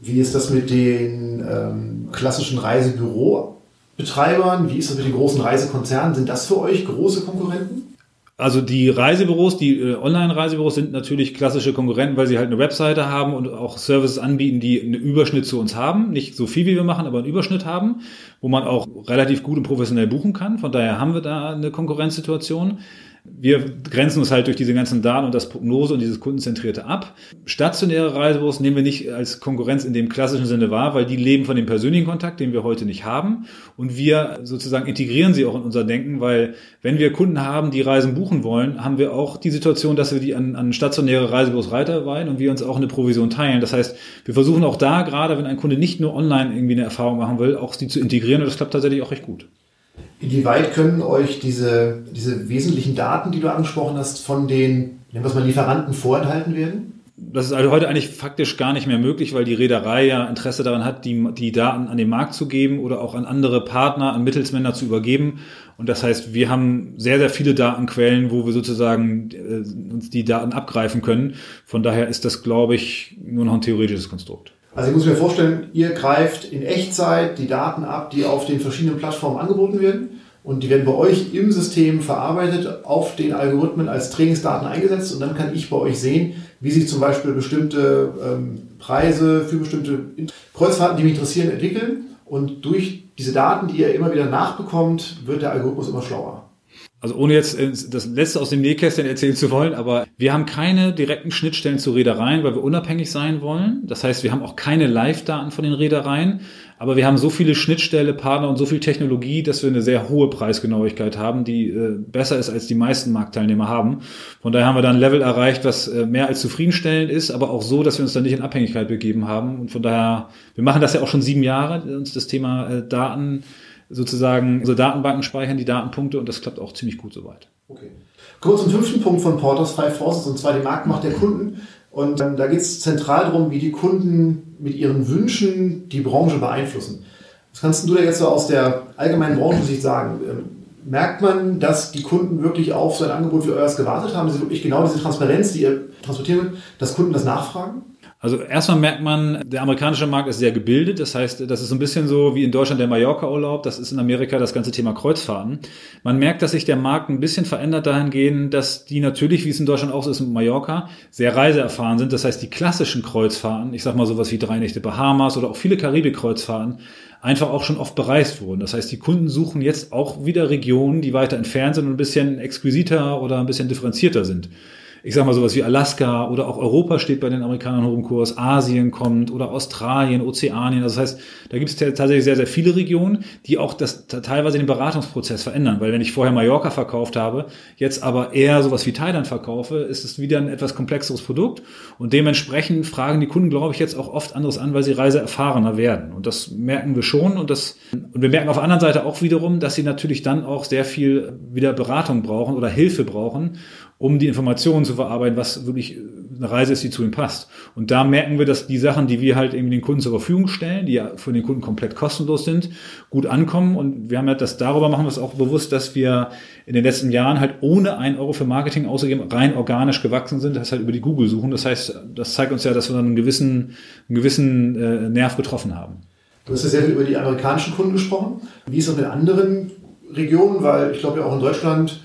Wie 0.00 0.20
ist 0.20 0.34
das 0.34 0.50
mit 0.50 0.70
den 0.70 1.44
ähm, 1.48 2.08
klassischen 2.12 2.58
Reisebüro 2.58 3.56
Betreibern? 3.96 4.68
Wie 4.70 4.76
ist 4.76 4.90
das 4.90 4.98
mit 4.98 5.06
den 5.06 5.14
großen 5.14 5.40
Reisekonzernen? 5.40 6.14
Sind 6.14 6.28
das 6.28 6.46
für 6.46 6.60
euch 6.60 6.84
große 6.84 7.22
Konkurrenten? 7.22 7.94
Also 8.38 8.60
die 8.60 8.90
Reisebüros, 8.90 9.56
die 9.56 9.80
äh, 9.80 9.94
Online-Reisebüros 9.94 10.74
sind 10.74 10.92
natürlich 10.92 11.32
klassische 11.32 11.72
Konkurrenten, 11.72 12.18
weil 12.18 12.26
sie 12.26 12.36
halt 12.36 12.48
eine 12.48 12.58
Webseite 12.58 13.08
haben 13.08 13.32
und 13.32 13.48
auch 13.48 13.78
Services 13.78 14.18
anbieten, 14.18 14.60
die 14.60 14.82
einen 14.82 14.92
Überschnitt 14.92 15.46
zu 15.46 15.58
uns 15.58 15.74
haben. 15.74 16.10
Nicht 16.10 16.36
so 16.36 16.46
viel, 16.46 16.66
wie 16.66 16.74
wir 16.74 16.84
machen, 16.84 17.06
aber 17.06 17.20
einen 17.20 17.28
Überschnitt 17.28 17.64
haben, 17.64 18.02
wo 18.42 18.48
man 18.48 18.64
auch 18.64 18.86
relativ 19.08 19.42
gut 19.42 19.56
und 19.56 19.62
professionell 19.62 20.06
buchen 20.06 20.34
kann. 20.34 20.58
Von 20.58 20.70
daher 20.70 21.00
haben 21.00 21.14
wir 21.14 21.22
da 21.22 21.54
eine 21.54 21.70
Konkurrenzsituation 21.70 22.80
wir 23.38 23.64
grenzen 23.90 24.20
uns 24.20 24.30
halt 24.30 24.46
durch 24.46 24.56
diese 24.56 24.74
ganzen 24.74 25.02
Daten 25.02 25.26
und 25.26 25.34
das 25.34 25.48
Prognose 25.48 25.94
und 25.94 26.00
dieses 26.00 26.20
Kundenzentrierte 26.20 26.86
ab. 26.86 27.14
Stationäre 27.44 28.14
Reisebüros 28.14 28.60
nehmen 28.60 28.76
wir 28.76 28.82
nicht 28.82 29.12
als 29.12 29.40
Konkurrenz 29.40 29.84
in 29.84 29.92
dem 29.92 30.08
klassischen 30.08 30.46
Sinne 30.46 30.70
wahr, 30.70 30.94
weil 30.94 31.06
die 31.06 31.16
leben 31.16 31.44
von 31.44 31.56
dem 31.56 31.66
persönlichen 31.66 32.06
Kontakt, 32.06 32.40
den 32.40 32.52
wir 32.52 32.62
heute 32.62 32.86
nicht 32.86 33.04
haben. 33.04 33.46
Und 33.76 33.96
wir 33.96 34.40
sozusagen 34.42 34.86
integrieren 34.86 35.34
sie 35.34 35.44
auch 35.44 35.54
in 35.54 35.62
unser 35.62 35.84
Denken, 35.84 36.20
weil 36.20 36.54
wenn 36.82 36.98
wir 36.98 37.12
Kunden 37.12 37.40
haben, 37.40 37.70
die 37.70 37.82
Reisen 37.82 38.14
buchen 38.14 38.42
wollen, 38.42 38.84
haben 38.84 38.98
wir 38.98 39.12
auch 39.12 39.36
die 39.36 39.50
Situation, 39.50 39.96
dass 39.96 40.12
wir 40.12 40.20
die 40.20 40.34
an, 40.34 40.56
an 40.56 40.72
stationäre 40.72 41.30
Reisebüros 41.30 41.70
weiterweihen 41.70 42.28
und 42.28 42.38
wir 42.38 42.50
uns 42.50 42.62
auch 42.62 42.76
eine 42.76 42.86
Provision 42.86 43.30
teilen. 43.30 43.60
Das 43.60 43.72
heißt, 43.72 43.96
wir 44.24 44.34
versuchen 44.34 44.64
auch 44.64 44.76
da, 44.76 45.02
gerade 45.02 45.36
wenn 45.36 45.46
ein 45.46 45.56
Kunde 45.56 45.76
nicht 45.76 46.00
nur 46.00 46.14
online 46.14 46.54
irgendwie 46.54 46.74
eine 46.74 46.84
Erfahrung 46.84 47.18
machen 47.18 47.38
will, 47.38 47.56
auch 47.56 47.74
sie 47.74 47.88
zu 47.88 48.00
integrieren 48.00 48.42
und 48.42 48.46
das 48.46 48.56
klappt 48.56 48.72
tatsächlich 48.72 49.02
auch 49.02 49.10
recht 49.10 49.22
gut. 49.24 49.46
Inwieweit 50.20 50.72
können 50.72 51.02
euch 51.02 51.40
diese, 51.40 52.02
diese 52.10 52.48
wesentlichen 52.48 52.94
Daten, 52.94 53.32
die 53.32 53.40
du 53.40 53.50
angesprochen 53.50 53.98
hast, 53.98 54.24
von 54.24 54.48
den, 54.48 55.00
nennen 55.12 55.24
wir 55.24 55.26
es 55.26 55.34
mal, 55.34 55.44
Lieferanten 55.44 55.92
vorenthalten 55.92 56.56
werden? 56.56 56.96
Das 57.18 57.46
ist 57.46 57.52
also 57.52 57.70
heute 57.70 57.88
eigentlich 57.88 58.08
faktisch 58.08 58.58
gar 58.58 58.74
nicht 58.74 58.86
mehr 58.86 58.98
möglich, 58.98 59.32
weil 59.32 59.44
die 59.44 59.54
Reederei 59.54 60.06
ja 60.06 60.26
Interesse 60.26 60.62
daran 60.62 60.84
hat, 60.84 61.06
die, 61.06 61.28
die 61.32 61.50
Daten 61.50 61.88
an 61.88 61.96
den 61.96 62.10
Markt 62.10 62.34
zu 62.34 62.46
geben 62.46 62.78
oder 62.78 63.00
auch 63.00 63.14
an 63.14 63.24
andere 63.24 63.64
Partner, 63.64 64.12
an 64.12 64.22
Mittelsmänner 64.22 64.74
zu 64.74 64.84
übergeben. 64.84 65.40
Und 65.78 65.88
das 65.88 66.02
heißt, 66.02 66.34
wir 66.34 66.50
haben 66.50 66.94
sehr, 66.98 67.18
sehr 67.18 67.30
viele 67.30 67.54
Datenquellen, 67.54 68.30
wo 68.30 68.44
wir 68.44 68.52
sozusagen 68.52 69.30
äh, 69.32 69.92
uns 69.92 70.10
die 70.10 70.24
Daten 70.24 70.52
abgreifen 70.52 71.00
können. 71.00 71.34
Von 71.64 71.82
daher 71.82 72.08
ist 72.08 72.26
das, 72.26 72.42
glaube 72.42 72.74
ich, 72.74 73.16
nur 73.24 73.46
noch 73.46 73.54
ein 73.54 73.62
theoretisches 73.62 74.10
Konstrukt. 74.10 74.52
Also 74.76 74.90
ich 74.90 74.94
muss 74.94 75.06
mir 75.06 75.16
vorstellen, 75.16 75.68
ihr 75.72 75.90
greift 75.90 76.44
in 76.44 76.62
Echtzeit 76.62 77.38
die 77.38 77.48
Daten 77.48 77.82
ab, 77.82 78.10
die 78.10 78.26
auf 78.26 78.44
den 78.44 78.60
verschiedenen 78.60 78.98
Plattformen 78.98 79.38
angeboten 79.38 79.80
werden. 79.80 80.20
Und 80.44 80.62
die 80.62 80.68
werden 80.68 80.84
bei 80.84 80.92
euch 80.92 81.34
im 81.34 81.50
System 81.50 82.02
verarbeitet, 82.02 82.84
auf 82.84 83.16
den 83.16 83.32
Algorithmen 83.32 83.88
als 83.88 84.10
Trainingsdaten 84.10 84.68
eingesetzt. 84.68 85.14
Und 85.14 85.20
dann 85.20 85.34
kann 85.34 85.54
ich 85.54 85.70
bei 85.70 85.76
euch 85.76 85.98
sehen, 85.98 86.34
wie 86.60 86.70
sich 86.70 86.88
zum 86.88 87.00
Beispiel 87.00 87.32
bestimmte 87.32 88.12
ähm, 88.22 88.58
Preise 88.78 89.46
für 89.46 89.56
bestimmte 89.56 89.98
Kreuzfahrten, 90.52 90.98
die 90.98 91.04
mich 91.04 91.14
interessieren, 91.14 91.50
entwickeln. 91.50 92.04
Und 92.26 92.64
durch 92.64 93.04
diese 93.18 93.32
Daten, 93.32 93.68
die 93.68 93.78
ihr 93.78 93.94
immer 93.94 94.12
wieder 94.12 94.26
nachbekommt, 94.26 95.26
wird 95.26 95.40
der 95.40 95.52
Algorithmus 95.52 95.88
immer 95.88 96.02
schlauer 96.02 96.45
also 97.06 97.18
ohne 97.20 97.34
jetzt 97.34 97.56
das 97.94 98.06
Letzte 98.06 98.40
aus 98.40 98.50
dem 98.50 98.60
Nähkästchen 98.62 99.06
erzählen 99.06 99.36
zu 99.36 99.52
wollen, 99.52 99.74
aber 99.74 100.08
wir 100.18 100.32
haben 100.32 100.44
keine 100.44 100.92
direkten 100.92 101.30
Schnittstellen 101.30 101.78
zu 101.78 101.92
Reedereien, 101.92 102.42
weil 102.42 102.56
wir 102.56 102.64
unabhängig 102.64 103.12
sein 103.12 103.42
wollen. 103.42 103.82
Das 103.84 104.02
heißt, 104.02 104.24
wir 104.24 104.32
haben 104.32 104.42
auch 104.42 104.56
keine 104.56 104.88
Live-Daten 104.88 105.52
von 105.52 105.62
den 105.62 105.72
Reedereien, 105.72 106.40
aber 106.80 106.96
wir 106.96 107.06
haben 107.06 107.16
so 107.16 107.30
viele 107.30 107.54
Schnittstelle, 107.54 108.12
Partner 108.12 108.48
und 108.48 108.56
so 108.56 108.66
viel 108.66 108.80
Technologie, 108.80 109.44
dass 109.44 109.62
wir 109.62 109.70
eine 109.70 109.82
sehr 109.82 110.08
hohe 110.08 110.28
Preisgenauigkeit 110.30 111.16
haben, 111.16 111.44
die 111.44 111.68
äh, 111.68 111.96
besser 111.96 112.40
ist, 112.40 112.50
als 112.50 112.66
die 112.66 112.74
meisten 112.74 113.12
Marktteilnehmer 113.12 113.68
haben. 113.68 114.00
Von 114.42 114.50
daher 114.50 114.66
haben 114.66 114.74
wir 114.74 114.82
dann 114.82 114.96
ein 114.96 115.00
Level 115.00 115.22
erreicht, 115.22 115.64
was 115.64 115.86
äh, 115.86 116.06
mehr 116.06 116.26
als 116.26 116.40
zufriedenstellend 116.40 117.12
ist, 117.12 117.30
aber 117.30 117.50
auch 117.50 117.62
so, 117.62 117.84
dass 117.84 117.98
wir 117.98 118.02
uns 118.02 118.14
dann 118.14 118.24
nicht 118.24 118.32
in 118.32 118.42
Abhängigkeit 118.42 118.88
begeben 118.88 119.28
haben. 119.28 119.60
Und 119.60 119.70
von 119.70 119.80
daher, 119.80 120.30
wir 120.56 120.64
machen 120.64 120.82
das 120.82 120.94
ja 120.94 121.02
auch 121.02 121.08
schon 121.08 121.22
sieben 121.22 121.44
Jahre, 121.44 121.82
uns 121.82 122.12
das 122.12 122.26
Thema 122.26 122.68
äh, 122.68 122.88
Daten 122.88 123.44
sozusagen 123.88 124.60
unsere 124.60 124.76
Datenbanken 124.76 125.22
speichern 125.22 125.56
die 125.56 125.64
Datenpunkte 125.64 126.18
und 126.18 126.28
das 126.28 126.40
klappt 126.40 126.58
auch 126.58 126.72
ziemlich 126.72 126.98
gut 126.98 127.12
soweit. 127.12 127.48
Okay. 127.68 127.90
Wir 128.42 128.56
zum 128.56 128.70
fünften 128.70 129.00
Punkt 129.00 129.22
von 129.22 129.38
Porters 129.38 129.72
Five 129.72 129.96
Forces 129.96 130.26
und 130.26 130.38
zwar 130.38 130.52
die 130.52 130.62
Marktmacht 130.62 131.04
der 131.04 131.12
Kunden. 131.12 131.60
Und 131.90 132.20
ähm, 132.20 132.36
da 132.36 132.46
geht 132.46 132.60
es 132.60 132.80
zentral 132.80 133.24
darum, 133.24 133.50
wie 133.50 133.58
die 133.58 133.72
Kunden 133.72 134.56
mit 134.58 134.74
ihren 134.74 135.08
Wünschen 135.08 135.88
die 135.88 136.02
Branche 136.02 136.38
beeinflussen. 136.38 137.04
Was 137.52 137.62
kannst 137.62 137.88
du 137.88 137.94
da 137.94 138.02
jetzt 138.02 138.18
so 138.18 138.28
aus 138.28 138.48
der 138.48 138.82
allgemeinen 138.96 139.38
Branchensicht 139.38 139.80
sagen? 139.80 140.20
Ähm, 140.28 140.44
merkt 140.84 141.22
man, 141.22 141.58
dass 141.58 141.92
die 141.92 142.02
Kunden 142.02 142.42
wirklich 142.42 142.72
auf 142.72 142.96
so 142.96 143.04
ein 143.04 143.10
Angebot 143.10 143.46
wie 143.46 143.52
euers 143.52 143.76
gewartet 143.76 144.14
haben? 144.14 144.28
Ist 144.28 144.40
wirklich 144.40 144.62
genau 144.62 144.86
diese 144.86 145.00
Transparenz, 145.00 145.52
die 145.52 145.62
ihr 145.62 145.84
transportieren 146.02 146.58
dass 146.78 146.94
Kunden 146.94 147.12
das 147.12 147.24
nachfragen? 147.24 147.82
Also 148.26 148.40
erstmal 148.40 148.80
merkt 148.80 149.02
man, 149.02 149.40
der 149.46 149.62
amerikanische 149.62 150.08
Markt 150.08 150.28
ist 150.28 150.40
sehr 150.40 150.50
gebildet. 150.50 150.98
Das 150.98 151.14
heißt, 151.14 151.48
das 151.48 151.62
ist 151.62 151.70
ein 151.70 151.78
bisschen 151.78 152.08
so 152.08 152.34
wie 152.34 152.42
in 152.42 152.50
Deutschland 152.50 152.80
der 152.80 152.88
Mallorca-Urlaub. 152.88 153.62
Das 153.62 153.78
ist 153.78 153.92
in 153.92 154.00
Amerika 154.00 154.40
das 154.40 154.52
ganze 154.52 154.72
Thema 154.72 154.94
Kreuzfahrten. 154.94 155.60
Man 156.02 156.18
merkt, 156.18 156.42
dass 156.42 156.50
sich 156.50 156.64
der 156.64 156.74
Markt 156.74 157.08
ein 157.08 157.20
bisschen 157.20 157.46
verändert 157.46 157.86
dahingehend, 157.86 158.52
dass 158.52 158.84
die 158.84 158.98
natürlich, 158.98 159.44
wie 159.44 159.50
es 159.50 159.60
in 159.60 159.66
Deutschland 159.66 159.94
auch 159.94 160.02
so 160.02 160.10
ist 160.10 160.18
mit 160.18 160.30
Mallorca, 160.30 160.88
sehr 161.12 161.36
reiseerfahren 161.36 162.00
sind. 162.00 162.12
Das 162.12 162.24
heißt, 162.24 162.42
die 162.42 162.50
klassischen 162.50 163.04
Kreuzfahrten, 163.04 163.72
ich 163.72 163.84
sag 163.84 163.94
mal 163.94 164.06
sowas 164.06 164.32
wie 164.32 164.38
drei 164.38 164.58
Nächte 164.58 164.80
Bahamas 164.80 165.36
oder 165.36 165.48
auch 165.48 165.56
viele 165.56 165.76
Karibik-Kreuzfahrten, 165.76 166.78
einfach 167.20 167.50
auch 167.50 167.62
schon 167.62 167.76
oft 167.76 167.94
bereist 167.94 168.42
wurden. 168.42 168.58
Das 168.58 168.74
heißt, 168.74 168.90
die 168.90 168.98
Kunden 168.98 169.28
suchen 169.28 169.62
jetzt 169.62 169.92
auch 169.92 170.24
wieder 170.24 170.50
Regionen, 170.50 171.00
die 171.00 171.12
weiter 171.12 171.36
entfernt 171.36 171.76
sind 171.76 171.86
und 171.86 171.92
ein 171.92 171.96
bisschen 171.96 172.40
exquisiter 172.40 173.22
oder 173.22 173.38
ein 173.38 173.46
bisschen 173.46 173.68
differenzierter 173.68 174.24
sind 174.24 174.48
ich 175.06 175.14
sag 175.14 175.24
mal 175.24 175.34
sowas 175.34 175.54
wie 175.54 175.62
Alaska 175.62 176.28
oder 176.28 176.48
auch 176.48 176.58
Europa 176.58 176.98
steht 176.98 177.20
bei 177.20 177.28
den 177.28 177.44
Amerikanern 177.44 177.84
hoch 177.84 177.94
im 177.94 178.02
Kurs, 178.02 178.36
Asien 178.36 178.90
kommt 178.90 179.30
oder 179.30 179.52
Australien, 179.52 180.20
Ozeanien. 180.20 180.82
Also 180.82 180.96
das 180.96 181.12
heißt, 181.12 181.20
da 181.48 181.58
gibt 181.58 181.70
es 181.70 181.76
tatsächlich 181.76 182.24
sehr, 182.24 182.34
sehr 182.34 182.48
viele 182.48 182.74
Regionen, 182.74 183.24
die 183.46 183.56
auch 183.56 183.74
das 183.74 184.08
teilweise 184.08 184.58
den 184.58 184.66
Beratungsprozess 184.66 185.44
verändern. 185.44 185.76
Weil 185.78 185.92
wenn 185.92 186.00
ich 186.00 186.10
vorher 186.10 186.32
Mallorca 186.32 186.70
verkauft 186.70 187.14
habe, 187.14 187.46
jetzt 187.76 188.02
aber 188.02 188.32
eher 188.32 188.64
sowas 188.64 188.84
wie 188.84 188.92
Thailand 188.92 189.28
verkaufe, 189.28 189.76
ist 189.76 190.04
es 190.04 190.18
wieder 190.18 190.38
ein 190.38 190.48
etwas 190.48 190.74
komplexeres 190.74 191.22
Produkt. 191.22 191.62
Und 192.00 192.12
dementsprechend 192.12 192.84
fragen 192.84 193.20
die 193.20 193.28
Kunden, 193.28 193.48
glaube 193.48 193.74
ich, 193.74 193.78
jetzt 193.78 193.96
auch 193.96 194.08
oft 194.08 194.34
anderes 194.34 194.58
an, 194.58 194.74
weil 194.74 194.82
sie 194.82 194.90
reiseerfahrener 194.90 195.76
werden. 195.76 196.14
Und 196.14 196.26
das 196.26 196.50
merken 196.50 196.96
wir 196.96 197.04
schon. 197.04 197.36
Und 197.38 197.50
das, 197.50 197.76
und 197.92 198.22
wir 198.22 198.28
merken 198.28 198.48
auf 198.48 198.56
der 198.56 198.64
anderen 198.64 198.80
Seite 198.80 199.06
auch 199.06 199.22
wiederum, 199.22 199.60
dass 199.60 199.76
sie 199.76 199.84
natürlich 199.84 200.22
dann 200.22 200.44
auch 200.44 200.64
sehr 200.64 200.84
viel 200.84 201.38
wieder 201.52 201.72
Beratung 201.72 202.22
brauchen 202.22 202.56
oder 202.56 202.68
Hilfe 202.68 203.04
brauchen 203.04 203.58
um 203.98 204.18
die 204.18 204.28
Informationen 204.28 204.84
zu 204.84 204.94
verarbeiten, 204.94 205.36
was 205.36 205.66
wirklich 205.66 205.96
eine 206.36 206.50
Reise 206.50 206.74
ist, 206.74 206.82
die 206.82 206.90
zu 206.90 207.02
ihm 207.02 207.12
passt. 207.12 207.48
Und 207.74 207.90
da 207.90 208.04
merken 208.04 208.38
wir, 208.38 208.44
dass 208.44 208.66
die 208.66 208.76
Sachen, 208.76 209.06
die 209.06 209.22
wir 209.22 209.36
halt 209.36 209.54
eben 209.54 209.70
den 209.70 209.80
Kunden 209.80 210.02
zur 210.02 210.12
Verfügung 210.12 210.48
stellen, 210.48 210.84
die 210.84 210.94
ja 210.94 211.12
für 211.16 211.32
den 211.32 211.42
Kunden 211.42 211.62
komplett 211.62 211.96
kostenlos 211.96 212.44
sind, 212.44 212.68
gut 213.08 213.26
ankommen. 213.26 213.76
Und 213.76 214.10
wir 214.10 214.18
haben 214.18 214.28
ja 214.28 214.34
das 214.34 214.58
darüber 214.58 214.90
machen 214.90 215.04
wir 215.04 215.08
es 215.08 215.18
auch 215.18 215.34
bewusst, 215.34 215.72
dass 215.72 215.94
wir 215.94 216.28
in 216.66 216.74
den 216.74 216.84
letzten 216.84 217.10
Jahren 217.10 217.40
halt 217.40 217.54
ohne 217.62 217.96
ein 217.96 218.18
Euro 218.18 218.34
für 218.34 218.44
Marketing 218.44 218.86
ausgegeben 218.86 219.30
rein 219.30 219.56
organisch 219.56 220.02
gewachsen 220.02 220.40
sind, 220.40 220.56
das 220.56 220.72
halt 220.72 220.82
über 220.82 220.92
die 220.92 221.00
Google 221.00 221.28
suchen. 221.28 221.50
Das 221.50 221.64
heißt, 221.64 221.98
das 222.14 222.34
zeigt 222.34 222.52
uns 222.52 222.64
ja, 222.64 222.74
dass 222.74 222.90
wir 222.90 222.96
dann 222.96 223.06
einen 223.06 223.16
gewissen, 223.16 223.76
einen 224.08 224.16
gewissen 224.16 224.76
äh, 224.76 225.08
Nerv 225.08 225.36
getroffen 225.36 225.74
haben. 225.74 226.02
Du 226.44 226.52
hast 226.52 226.64
ja 226.64 226.68
sehr 226.68 226.82
viel 226.82 226.92
über 226.92 227.04
die 227.04 227.16
amerikanischen 227.16 227.74
Kunden 227.74 227.92
gesprochen. 227.94 228.42
Wie 228.66 228.76
ist 228.76 228.88
es 228.88 228.96
mit 228.96 229.06
anderen 229.06 229.70
Regionen? 230.12 230.62
Weil 230.62 230.92
ich 230.92 231.00
glaube 231.00 231.20
ja 231.20 231.24
auch 231.24 231.34
in 231.34 231.40
Deutschland 231.40 232.00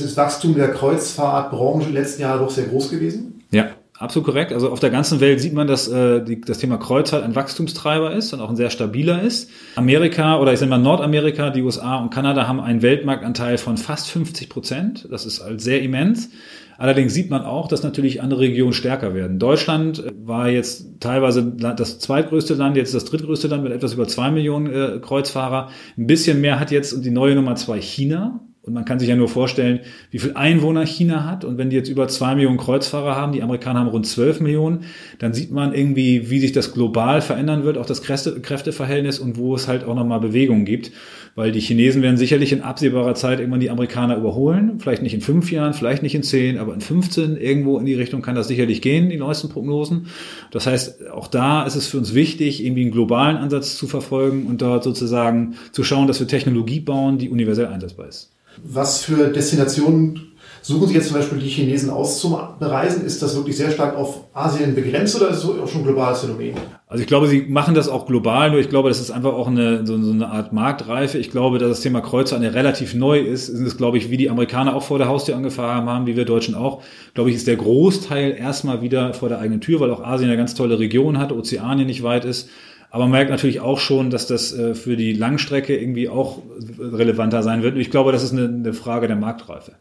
ist 0.00 0.10
das 0.10 0.16
Wachstum 0.16 0.54
der 0.54 0.72
Kreuzfahrtbranche 0.72 1.90
letzten 1.90 2.22
Jahren 2.22 2.40
doch 2.40 2.50
sehr 2.50 2.66
groß 2.66 2.90
gewesen? 2.90 3.44
Ja, 3.50 3.70
absolut 3.98 4.26
korrekt. 4.26 4.52
Also 4.52 4.70
auf 4.70 4.80
der 4.80 4.90
ganzen 4.90 5.20
Welt 5.20 5.40
sieht 5.40 5.54
man, 5.54 5.66
dass 5.66 5.88
äh, 5.88 6.22
die, 6.22 6.40
das 6.40 6.58
Thema 6.58 6.76
Kreuzfahrt 6.76 7.24
ein 7.24 7.34
Wachstumstreiber 7.34 8.12
ist 8.12 8.32
und 8.32 8.40
auch 8.40 8.50
ein 8.50 8.56
sehr 8.56 8.70
stabiler 8.70 9.22
ist. 9.22 9.50
Amerika 9.76 10.38
oder 10.38 10.52
ich 10.52 10.58
sage 10.58 10.70
mal 10.70 10.78
Nordamerika, 10.78 11.50
die 11.50 11.62
USA 11.62 11.96
und 11.96 12.10
Kanada 12.10 12.46
haben 12.46 12.60
einen 12.60 12.82
Weltmarktanteil 12.82 13.58
von 13.58 13.76
fast 13.76 14.10
50 14.10 14.48
Prozent. 14.48 15.08
Das 15.10 15.26
ist 15.26 15.42
halt 15.44 15.60
sehr 15.60 15.82
immens. 15.82 16.30
Allerdings 16.78 17.14
sieht 17.14 17.30
man 17.30 17.42
auch, 17.42 17.68
dass 17.68 17.82
natürlich 17.82 18.20
andere 18.20 18.40
Regionen 18.40 18.74
stärker 18.74 19.14
werden. 19.14 19.38
Deutschland 19.38 20.04
war 20.22 20.50
jetzt 20.50 21.00
teilweise 21.00 21.42
das 21.42 21.98
zweitgrößte 21.98 22.54
Land, 22.54 22.76
jetzt 22.76 22.94
das 22.94 23.06
drittgrößte 23.06 23.48
Land 23.48 23.64
mit 23.64 23.72
etwas 23.72 23.94
über 23.94 24.06
zwei 24.06 24.30
Millionen 24.30 24.66
äh, 24.66 24.98
Kreuzfahrer. 25.00 25.70
Ein 25.96 26.06
bisschen 26.06 26.40
mehr 26.40 26.60
hat 26.60 26.70
jetzt 26.70 27.04
die 27.04 27.10
neue 27.10 27.34
Nummer 27.34 27.54
zwei 27.54 27.80
China 27.80 28.40
und 28.66 28.72
man 28.72 28.84
kann 28.84 28.98
sich 28.98 29.08
ja 29.08 29.14
nur 29.14 29.28
vorstellen, 29.28 29.78
wie 30.10 30.18
viel 30.18 30.32
Einwohner 30.34 30.84
China 30.84 31.24
hat. 31.24 31.44
Und 31.44 31.56
wenn 31.56 31.70
die 31.70 31.76
jetzt 31.76 31.88
über 31.88 32.08
zwei 32.08 32.34
Millionen 32.34 32.58
Kreuzfahrer 32.58 33.14
haben, 33.14 33.30
die 33.32 33.44
Amerikaner 33.44 33.78
haben 33.78 33.88
rund 33.88 34.08
zwölf 34.08 34.40
Millionen, 34.40 34.80
dann 35.20 35.32
sieht 35.32 35.52
man 35.52 35.72
irgendwie, 35.72 36.30
wie 36.30 36.40
sich 36.40 36.50
das 36.50 36.74
global 36.74 37.22
verändern 37.22 37.62
wird, 37.62 37.78
auch 37.78 37.86
das 37.86 38.02
Kräfteverhältnis 38.02 39.20
und 39.20 39.38
wo 39.38 39.54
es 39.54 39.68
halt 39.68 39.84
auch 39.84 39.94
nochmal 39.94 40.18
Bewegungen 40.18 40.64
gibt. 40.64 40.90
Weil 41.36 41.52
die 41.52 41.60
Chinesen 41.60 42.02
werden 42.02 42.16
sicherlich 42.16 42.52
in 42.52 42.62
absehbarer 42.62 43.14
Zeit 43.14 43.38
irgendwann 43.38 43.60
die 43.60 43.70
Amerikaner 43.70 44.16
überholen. 44.16 44.80
Vielleicht 44.80 45.02
nicht 45.02 45.14
in 45.14 45.20
fünf 45.20 45.52
Jahren, 45.52 45.72
vielleicht 45.72 46.02
nicht 46.02 46.16
in 46.16 46.24
zehn, 46.24 46.58
aber 46.58 46.74
in 46.74 46.80
15 46.80 47.36
irgendwo 47.36 47.78
in 47.78 47.86
die 47.86 47.94
Richtung 47.94 48.20
kann 48.20 48.34
das 48.34 48.48
sicherlich 48.48 48.82
gehen, 48.82 49.10
die 49.10 49.16
neuesten 49.16 49.48
Prognosen. 49.48 50.08
Das 50.50 50.66
heißt, 50.66 51.08
auch 51.10 51.28
da 51.28 51.62
ist 51.64 51.76
es 51.76 51.86
für 51.86 51.98
uns 51.98 52.14
wichtig, 52.14 52.64
irgendwie 52.64 52.82
einen 52.82 52.90
globalen 52.90 53.36
Ansatz 53.36 53.76
zu 53.76 53.86
verfolgen 53.86 54.46
und 54.46 54.60
dort 54.60 54.82
sozusagen 54.82 55.54
zu 55.70 55.84
schauen, 55.84 56.08
dass 56.08 56.18
wir 56.18 56.26
Technologie 56.26 56.80
bauen, 56.80 57.18
die 57.18 57.30
universell 57.30 57.66
einsetzbar 57.66 58.08
ist. 58.08 58.32
Was 58.64 59.02
für 59.02 59.28
Destinationen 59.28 60.32
suchen 60.66 60.88
Sie 60.88 60.94
jetzt 60.94 61.08
zum 61.08 61.16
Beispiel 61.16 61.38
die 61.38 61.48
Chinesen 61.48 61.90
aus 61.90 62.20
zum 62.20 62.36
Bereisen? 62.58 63.04
Ist 63.04 63.22
das 63.22 63.36
wirklich 63.36 63.56
sehr 63.56 63.70
stark 63.70 63.96
auf 63.96 64.24
Asien 64.34 64.74
begrenzt 64.74 65.14
oder 65.14 65.30
ist 65.30 65.38
es 65.38 65.44
auch 65.44 65.68
schon 65.68 65.82
ein 65.82 65.84
globales 65.84 66.20
Phänomen? 66.20 66.54
Also 66.88 67.02
ich 67.02 67.06
glaube, 67.06 67.28
sie 67.28 67.42
machen 67.42 67.74
das 67.74 67.88
auch 67.88 68.06
global, 68.06 68.50
nur 68.50 68.58
ich 68.58 68.68
glaube, 68.68 68.88
das 68.88 69.00
ist 69.00 69.10
einfach 69.12 69.32
auch 69.32 69.46
eine, 69.46 69.86
so, 69.86 70.00
so 70.02 70.10
eine 70.10 70.28
Art 70.28 70.52
Marktreife. 70.52 71.18
Ich 71.18 71.30
glaube, 71.30 71.58
dass 71.58 71.68
das 71.68 71.80
Thema 71.80 72.02
eine 72.02 72.54
relativ 72.54 72.94
neu 72.94 73.20
ist. 73.20 73.48
Ist 73.48 73.60
es, 73.60 73.76
glaube 73.76 73.98
ich, 73.98 74.10
wie 74.10 74.16
die 74.16 74.28
Amerikaner 74.28 74.74
auch 74.74 74.82
vor 74.82 74.98
der 74.98 75.08
Haustür 75.08 75.36
angefahren 75.36 75.88
haben, 75.88 76.06
wie 76.06 76.16
wir 76.16 76.24
Deutschen 76.24 76.54
auch. 76.54 76.82
Glaube 77.14 77.30
ich, 77.30 77.36
ist 77.36 77.46
der 77.46 77.56
Großteil 77.56 78.36
erstmal 78.36 78.82
wieder 78.82 79.14
vor 79.14 79.28
der 79.28 79.38
eigenen 79.38 79.60
Tür, 79.60 79.78
weil 79.78 79.90
auch 79.92 80.02
Asien 80.02 80.28
eine 80.28 80.36
ganz 80.36 80.54
tolle 80.54 80.78
Region 80.78 81.18
hat, 81.18 81.32
Ozeanien 81.32 81.86
nicht 81.86 82.02
weit 82.02 82.24
ist. 82.24 82.48
Aber 82.90 83.04
man 83.04 83.12
merkt 83.12 83.30
natürlich 83.30 83.60
auch 83.60 83.78
schon, 83.78 84.10
dass 84.10 84.26
das 84.26 84.52
äh, 84.52 84.74
für 84.74 84.96
die 84.96 85.12
Langstrecke 85.12 85.76
irgendwie 85.76 86.08
auch 86.08 86.38
relevanter 86.78 87.42
sein 87.42 87.62
wird. 87.62 87.74
Und 87.74 87.80
ich 87.80 87.90
glaube, 87.90 88.12
das 88.12 88.22
ist 88.22 88.32
eine, 88.32 88.44
eine 88.44 88.72
Frage 88.72 89.06
der 89.06 89.16
Marktreife. 89.16 89.72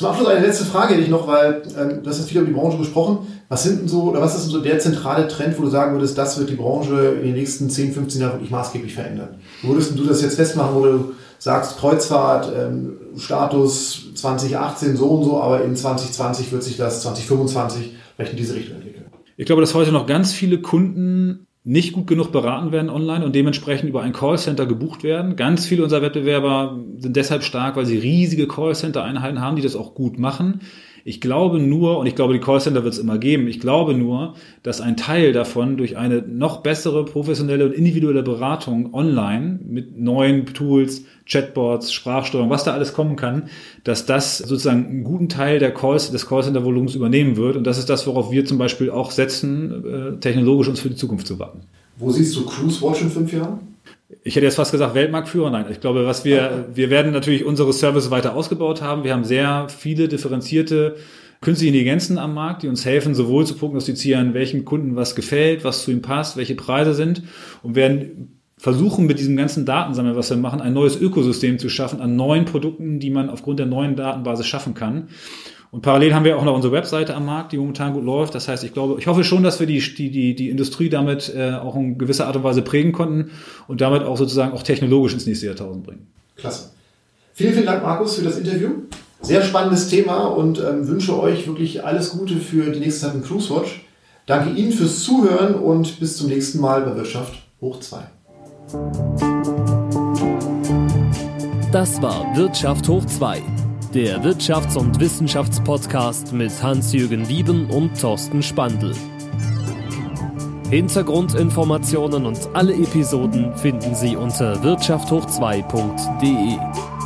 Zum 0.00 0.08
Abschluss 0.08 0.28
eine 0.28 0.46
letzte 0.46 0.64
Frage 0.64 0.94
hätte 0.94 1.02
ich 1.02 1.10
noch, 1.10 1.26
weil 1.26 1.62
ähm, 1.78 2.02
du 2.02 2.08
hast 2.08 2.20
jetzt 2.20 2.30
viel 2.30 2.40
über 2.40 2.46
die 2.46 2.54
Branche 2.54 2.78
gesprochen. 2.78 3.26
Was 3.50 3.64
sind 3.64 3.80
denn 3.80 3.88
so, 3.88 4.04
oder 4.04 4.22
was 4.22 4.34
ist 4.34 4.44
denn 4.44 4.52
so 4.52 4.62
der 4.62 4.78
zentrale 4.78 5.28
Trend, 5.28 5.58
wo 5.58 5.62
du 5.62 5.68
sagen 5.68 5.92
würdest, 5.92 6.16
das 6.16 6.38
wird 6.38 6.48
die 6.48 6.54
Branche 6.54 7.16
in 7.20 7.26
den 7.26 7.34
nächsten 7.34 7.68
10, 7.68 7.92
15 7.92 8.20
Jahren 8.22 8.32
wirklich 8.32 8.50
maßgeblich 8.50 8.94
verändern? 8.94 9.28
Würdest 9.62 9.98
du 9.98 10.04
das 10.04 10.22
jetzt 10.22 10.36
festmachen, 10.36 10.74
wo 10.74 10.84
du 10.84 11.14
sagst, 11.38 11.78
Kreuzfahrt, 11.78 12.50
ähm, 12.56 12.96
Status 13.18 14.14
2018 14.14 14.96
so 14.96 15.06
und 15.06 15.24
so, 15.24 15.42
aber 15.42 15.64
in 15.64 15.76
2020 15.76 16.50
wird 16.50 16.62
sich 16.62 16.78
das 16.78 17.02
2025 17.02 17.92
vielleicht 18.16 18.32
in 18.32 18.38
diese 18.38 18.54
Richtung 18.54 18.76
entwickeln? 18.76 19.04
Ich 19.36 19.44
glaube, 19.44 19.60
dass 19.60 19.74
heute 19.74 19.92
noch 19.92 20.06
ganz 20.06 20.32
viele 20.32 20.62
Kunden 20.62 21.46
nicht 21.62 21.92
gut 21.92 22.06
genug 22.06 22.32
beraten 22.32 22.72
werden 22.72 22.88
online 22.88 23.24
und 23.24 23.34
dementsprechend 23.34 23.88
über 23.88 24.02
ein 24.02 24.14
Callcenter 24.14 24.64
gebucht 24.64 25.02
werden. 25.02 25.36
Ganz 25.36 25.66
viele 25.66 25.82
unserer 25.82 26.02
Wettbewerber 26.02 26.82
sind 26.96 27.16
deshalb 27.16 27.42
stark, 27.42 27.76
weil 27.76 27.84
sie 27.84 27.98
riesige 27.98 28.48
Callcenter-Einheiten 28.48 29.40
haben, 29.40 29.56
die 29.56 29.62
das 29.62 29.76
auch 29.76 29.94
gut 29.94 30.18
machen. 30.18 30.60
Ich 31.04 31.20
glaube 31.20 31.58
nur, 31.58 31.98
und 31.98 32.06
ich 32.06 32.14
glaube, 32.14 32.32
die 32.32 32.40
Callcenter 32.40 32.84
wird 32.84 32.94
es 32.94 32.98
immer 32.98 33.18
geben, 33.18 33.48
ich 33.48 33.60
glaube 33.60 33.94
nur, 33.94 34.34
dass 34.62 34.80
ein 34.80 34.96
Teil 34.96 35.32
davon 35.32 35.76
durch 35.76 35.96
eine 35.96 36.22
noch 36.22 36.62
bessere 36.62 37.04
professionelle 37.04 37.66
und 37.66 37.72
individuelle 37.72 38.22
Beratung 38.22 38.94
online 38.94 39.60
mit 39.66 39.98
neuen 39.98 40.46
Tools, 40.46 41.04
Chatbots, 41.26 41.92
Sprachsteuerung, 41.92 42.50
was 42.50 42.64
da 42.64 42.72
alles 42.72 42.92
kommen 42.92 43.16
kann, 43.16 43.44
dass 43.84 44.06
das 44.06 44.38
sozusagen 44.38 44.86
einen 44.86 45.04
guten 45.04 45.28
Teil 45.28 45.58
der 45.58 45.72
Calls, 45.72 46.10
des 46.10 46.26
Callcenter-Volumens 46.26 46.94
übernehmen 46.94 47.36
wird. 47.36 47.56
Und 47.56 47.64
das 47.64 47.78
ist 47.78 47.88
das, 47.88 48.06
worauf 48.06 48.30
wir 48.30 48.44
zum 48.44 48.58
Beispiel 48.58 48.90
auch 48.90 49.10
setzen, 49.10 49.84
äh, 49.84 50.20
technologisch 50.20 50.68
uns 50.68 50.80
für 50.80 50.90
die 50.90 50.96
Zukunft 50.96 51.26
zu 51.26 51.38
warten. 51.38 51.60
Wo 51.96 52.10
siehst 52.10 52.34
du 52.36 52.44
Cruise 52.46 52.82
Watch 52.82 53.02
in 53.02 53.10
fünf 53.10 53.32
Jahren? 53.32 53.69
Ich 54.22 54.36
hätte 54.36 54.46
jetzt 54.46 54.56
fast 54.56 54.72
gesagt 54.72 54.94
Weltmarktführer. 54.94 55.50
Nein, 55.50 55.66
ich 55.70 55.80
glaube, 55.80 56.06
was 56.06 56.24
wir, 56.24 56.66
wir 56.74 56.90
werden 56.90 57.12
natürlich 57.12 57.44
unsere 57.44 57.72
Services 57.72 58.10
weiter 58.10 58.34
ausgebaut 58.34 58.82
haben. 58.82 59.04
Wir 59.04 59.12
haben 59.12 59.24
sehr 59.24 59.68
viele 59.68 60.08
differenzierte 60.08 60.96
künstliche 61.40 61.68
Intelligenzen 61.68 62.18
am 62.18 62.34
Markt, 62.34 62.62
die 62.62 62.68
uns 62.68 62.84
helfen, 62.84 63.14
sowohl 63.14 63.46
zu 63.46 63.54
prognostizieren, 63.54 64.34
welchem 64.34 64.64
Kunden 64.64 64.96
was 64.96 65.14
gefällt, 65.14 65.64
was 65.64 65.84
zu 65.84 65.90
ihm 65.90 66.02
passt, 66.02 66.36
welche 66.36 66.54
Preise 66.54 66.94
sind 66.94 67.22
und 67.62 67.76
werden 67.76 68.36
versuchen 68.58 69.06
mit 69.06 69.18
diesem 69.18 69.36
ganzen 69.36 69.64
Datensammeln, 69.64 70.16
was 70.16 70.28
wir 70.28 70.36
machen, 70.36 70.60
ein 70.60 70.74
neues 70.74 71.00
Ökosystem 71.00 71.58
zu 71.58 71.70
schaffen 71.70 72.02
an 72.02 72.14
neuen 72.14 72.44
Produkten, 72.44 73.00
die 73.00 73.08
man 73.08 73.30
aufgrund 73.30 73.58
der 73.58 73.64
neuen 73.64 73.96
Datenbasis 73.96 74.46
schaffen 74.46 74.74
kann. 74.74 75.08
Und 75.72 75.82
parallel 75.82 76.14
haben 76.14 76.24
wir 76.24 76.36
auch 76.36 76.44
noch 76.44 76.54
unsere 76.54 76.72
Webseite 76.72 77.14
am 77.14 77.26
Markt, 77.26 77.52
die 77.52 77.58
momentan 77.58 77.92
gut 77.92 78.04
läuft. 78.04 78.34
Das 78.34 78.48
heißt, 78.48 78.64
ich 78.64 78.72
glaube, 78.72 78.98
ich 78.98 79.06
hoffe 79.06 79.22
schon, 79.22 79.44
dass 79.44 79.60
wir 79.60 79.68
die, 79.68 79.78
die, 79.78 80.10
die, 80.10 80.34
die 80.34 80.50
Industrie 80.50 80.88
damit 80.88 81.32
äh, 81.34 81.52
auch 81.52 81.76
in 81.76 81.96
gewisser 81.96 82.26
Art 82.26 82.36
und 82.36 82.42
Weise 82.42 82.62
prägen 82.62 82.92
konnten 82.92 83.30
und 83.68 83.80
damit 83.80 84.02
auch 84.02 84.16
sozusagen 84.16 84.52
auch 84.52 84.64
technologisch 84.64 85.12
ins 85.12 85.26
nächste 85.26 85.46
Jahrtausend 85.46 85.84
bringen. 85.84 86.08
Klasse. 86.36 86.70
Vielen, 87.34 87.52
vielen 87.52 87.66
Dank, 87.66 87.84
Markus, 87.84 88.16
für 88.16 88.24
das 88.24 88.38
Interview. 88.38 88.70
Sehr 89.22 89.42
spannendes 89.42 89.88
Thema 89.88 90.24
und 90.26 90.58
ähm, 90.58 90.88
wünsche 90.88 91.18
euch 91.18 91.46
wirklich 91.46 91.84
alles 91.84 92.10
Gute 92.10 92.36
für 92.36 92.70
die 92.70 92.80
nächste 92.80 93.06
Zeit 93.06 93.14
in 93.14 93.22
Cruise 93.22 93.54
Watch. 93.54 93.84
Danke 94.26 94.50
Ihnen 94.50 94.72
fürs 94.72 95.00
Zuhören 95.00 95.54
und 95.54 96.00
bis 96.00 96.16
zum 96.16 96.28
nächsten 96.28 96.60
Mal 96.60 96.82
bei 96.82 96.96
Wirtschaft 96.96 97.34
hoch 97.60 97.78
2. 97.80 97.98
Das 101.70 102.02
war 102.02 102.36
Wirtschaft 102.36 102.88
hoch 102.88 103.04
2 103.04 103.42
der 103.94 104.22
Wirtschafts- 104.22 104.76
und 104.76 105.00
Wissenschaftspodcast 105.00 106.32
mit 106.32 106.62
Hans-Jürgen 106.62 107.28
Wieben 107.28 107.68
und 107.70 108.00
Thorsten 108.00 108.40
Spandl. 108.42 108.94
Hintergrundinformationen 110.70 112.26
und 112.26 112.38
alle 112.52 112.74
Episoden 112.74 113.56
finden 113.56 113.96
Sie 113.96 114.14
unter 114.14 114.62
wirtschafthoch2.de. 114.62 116.99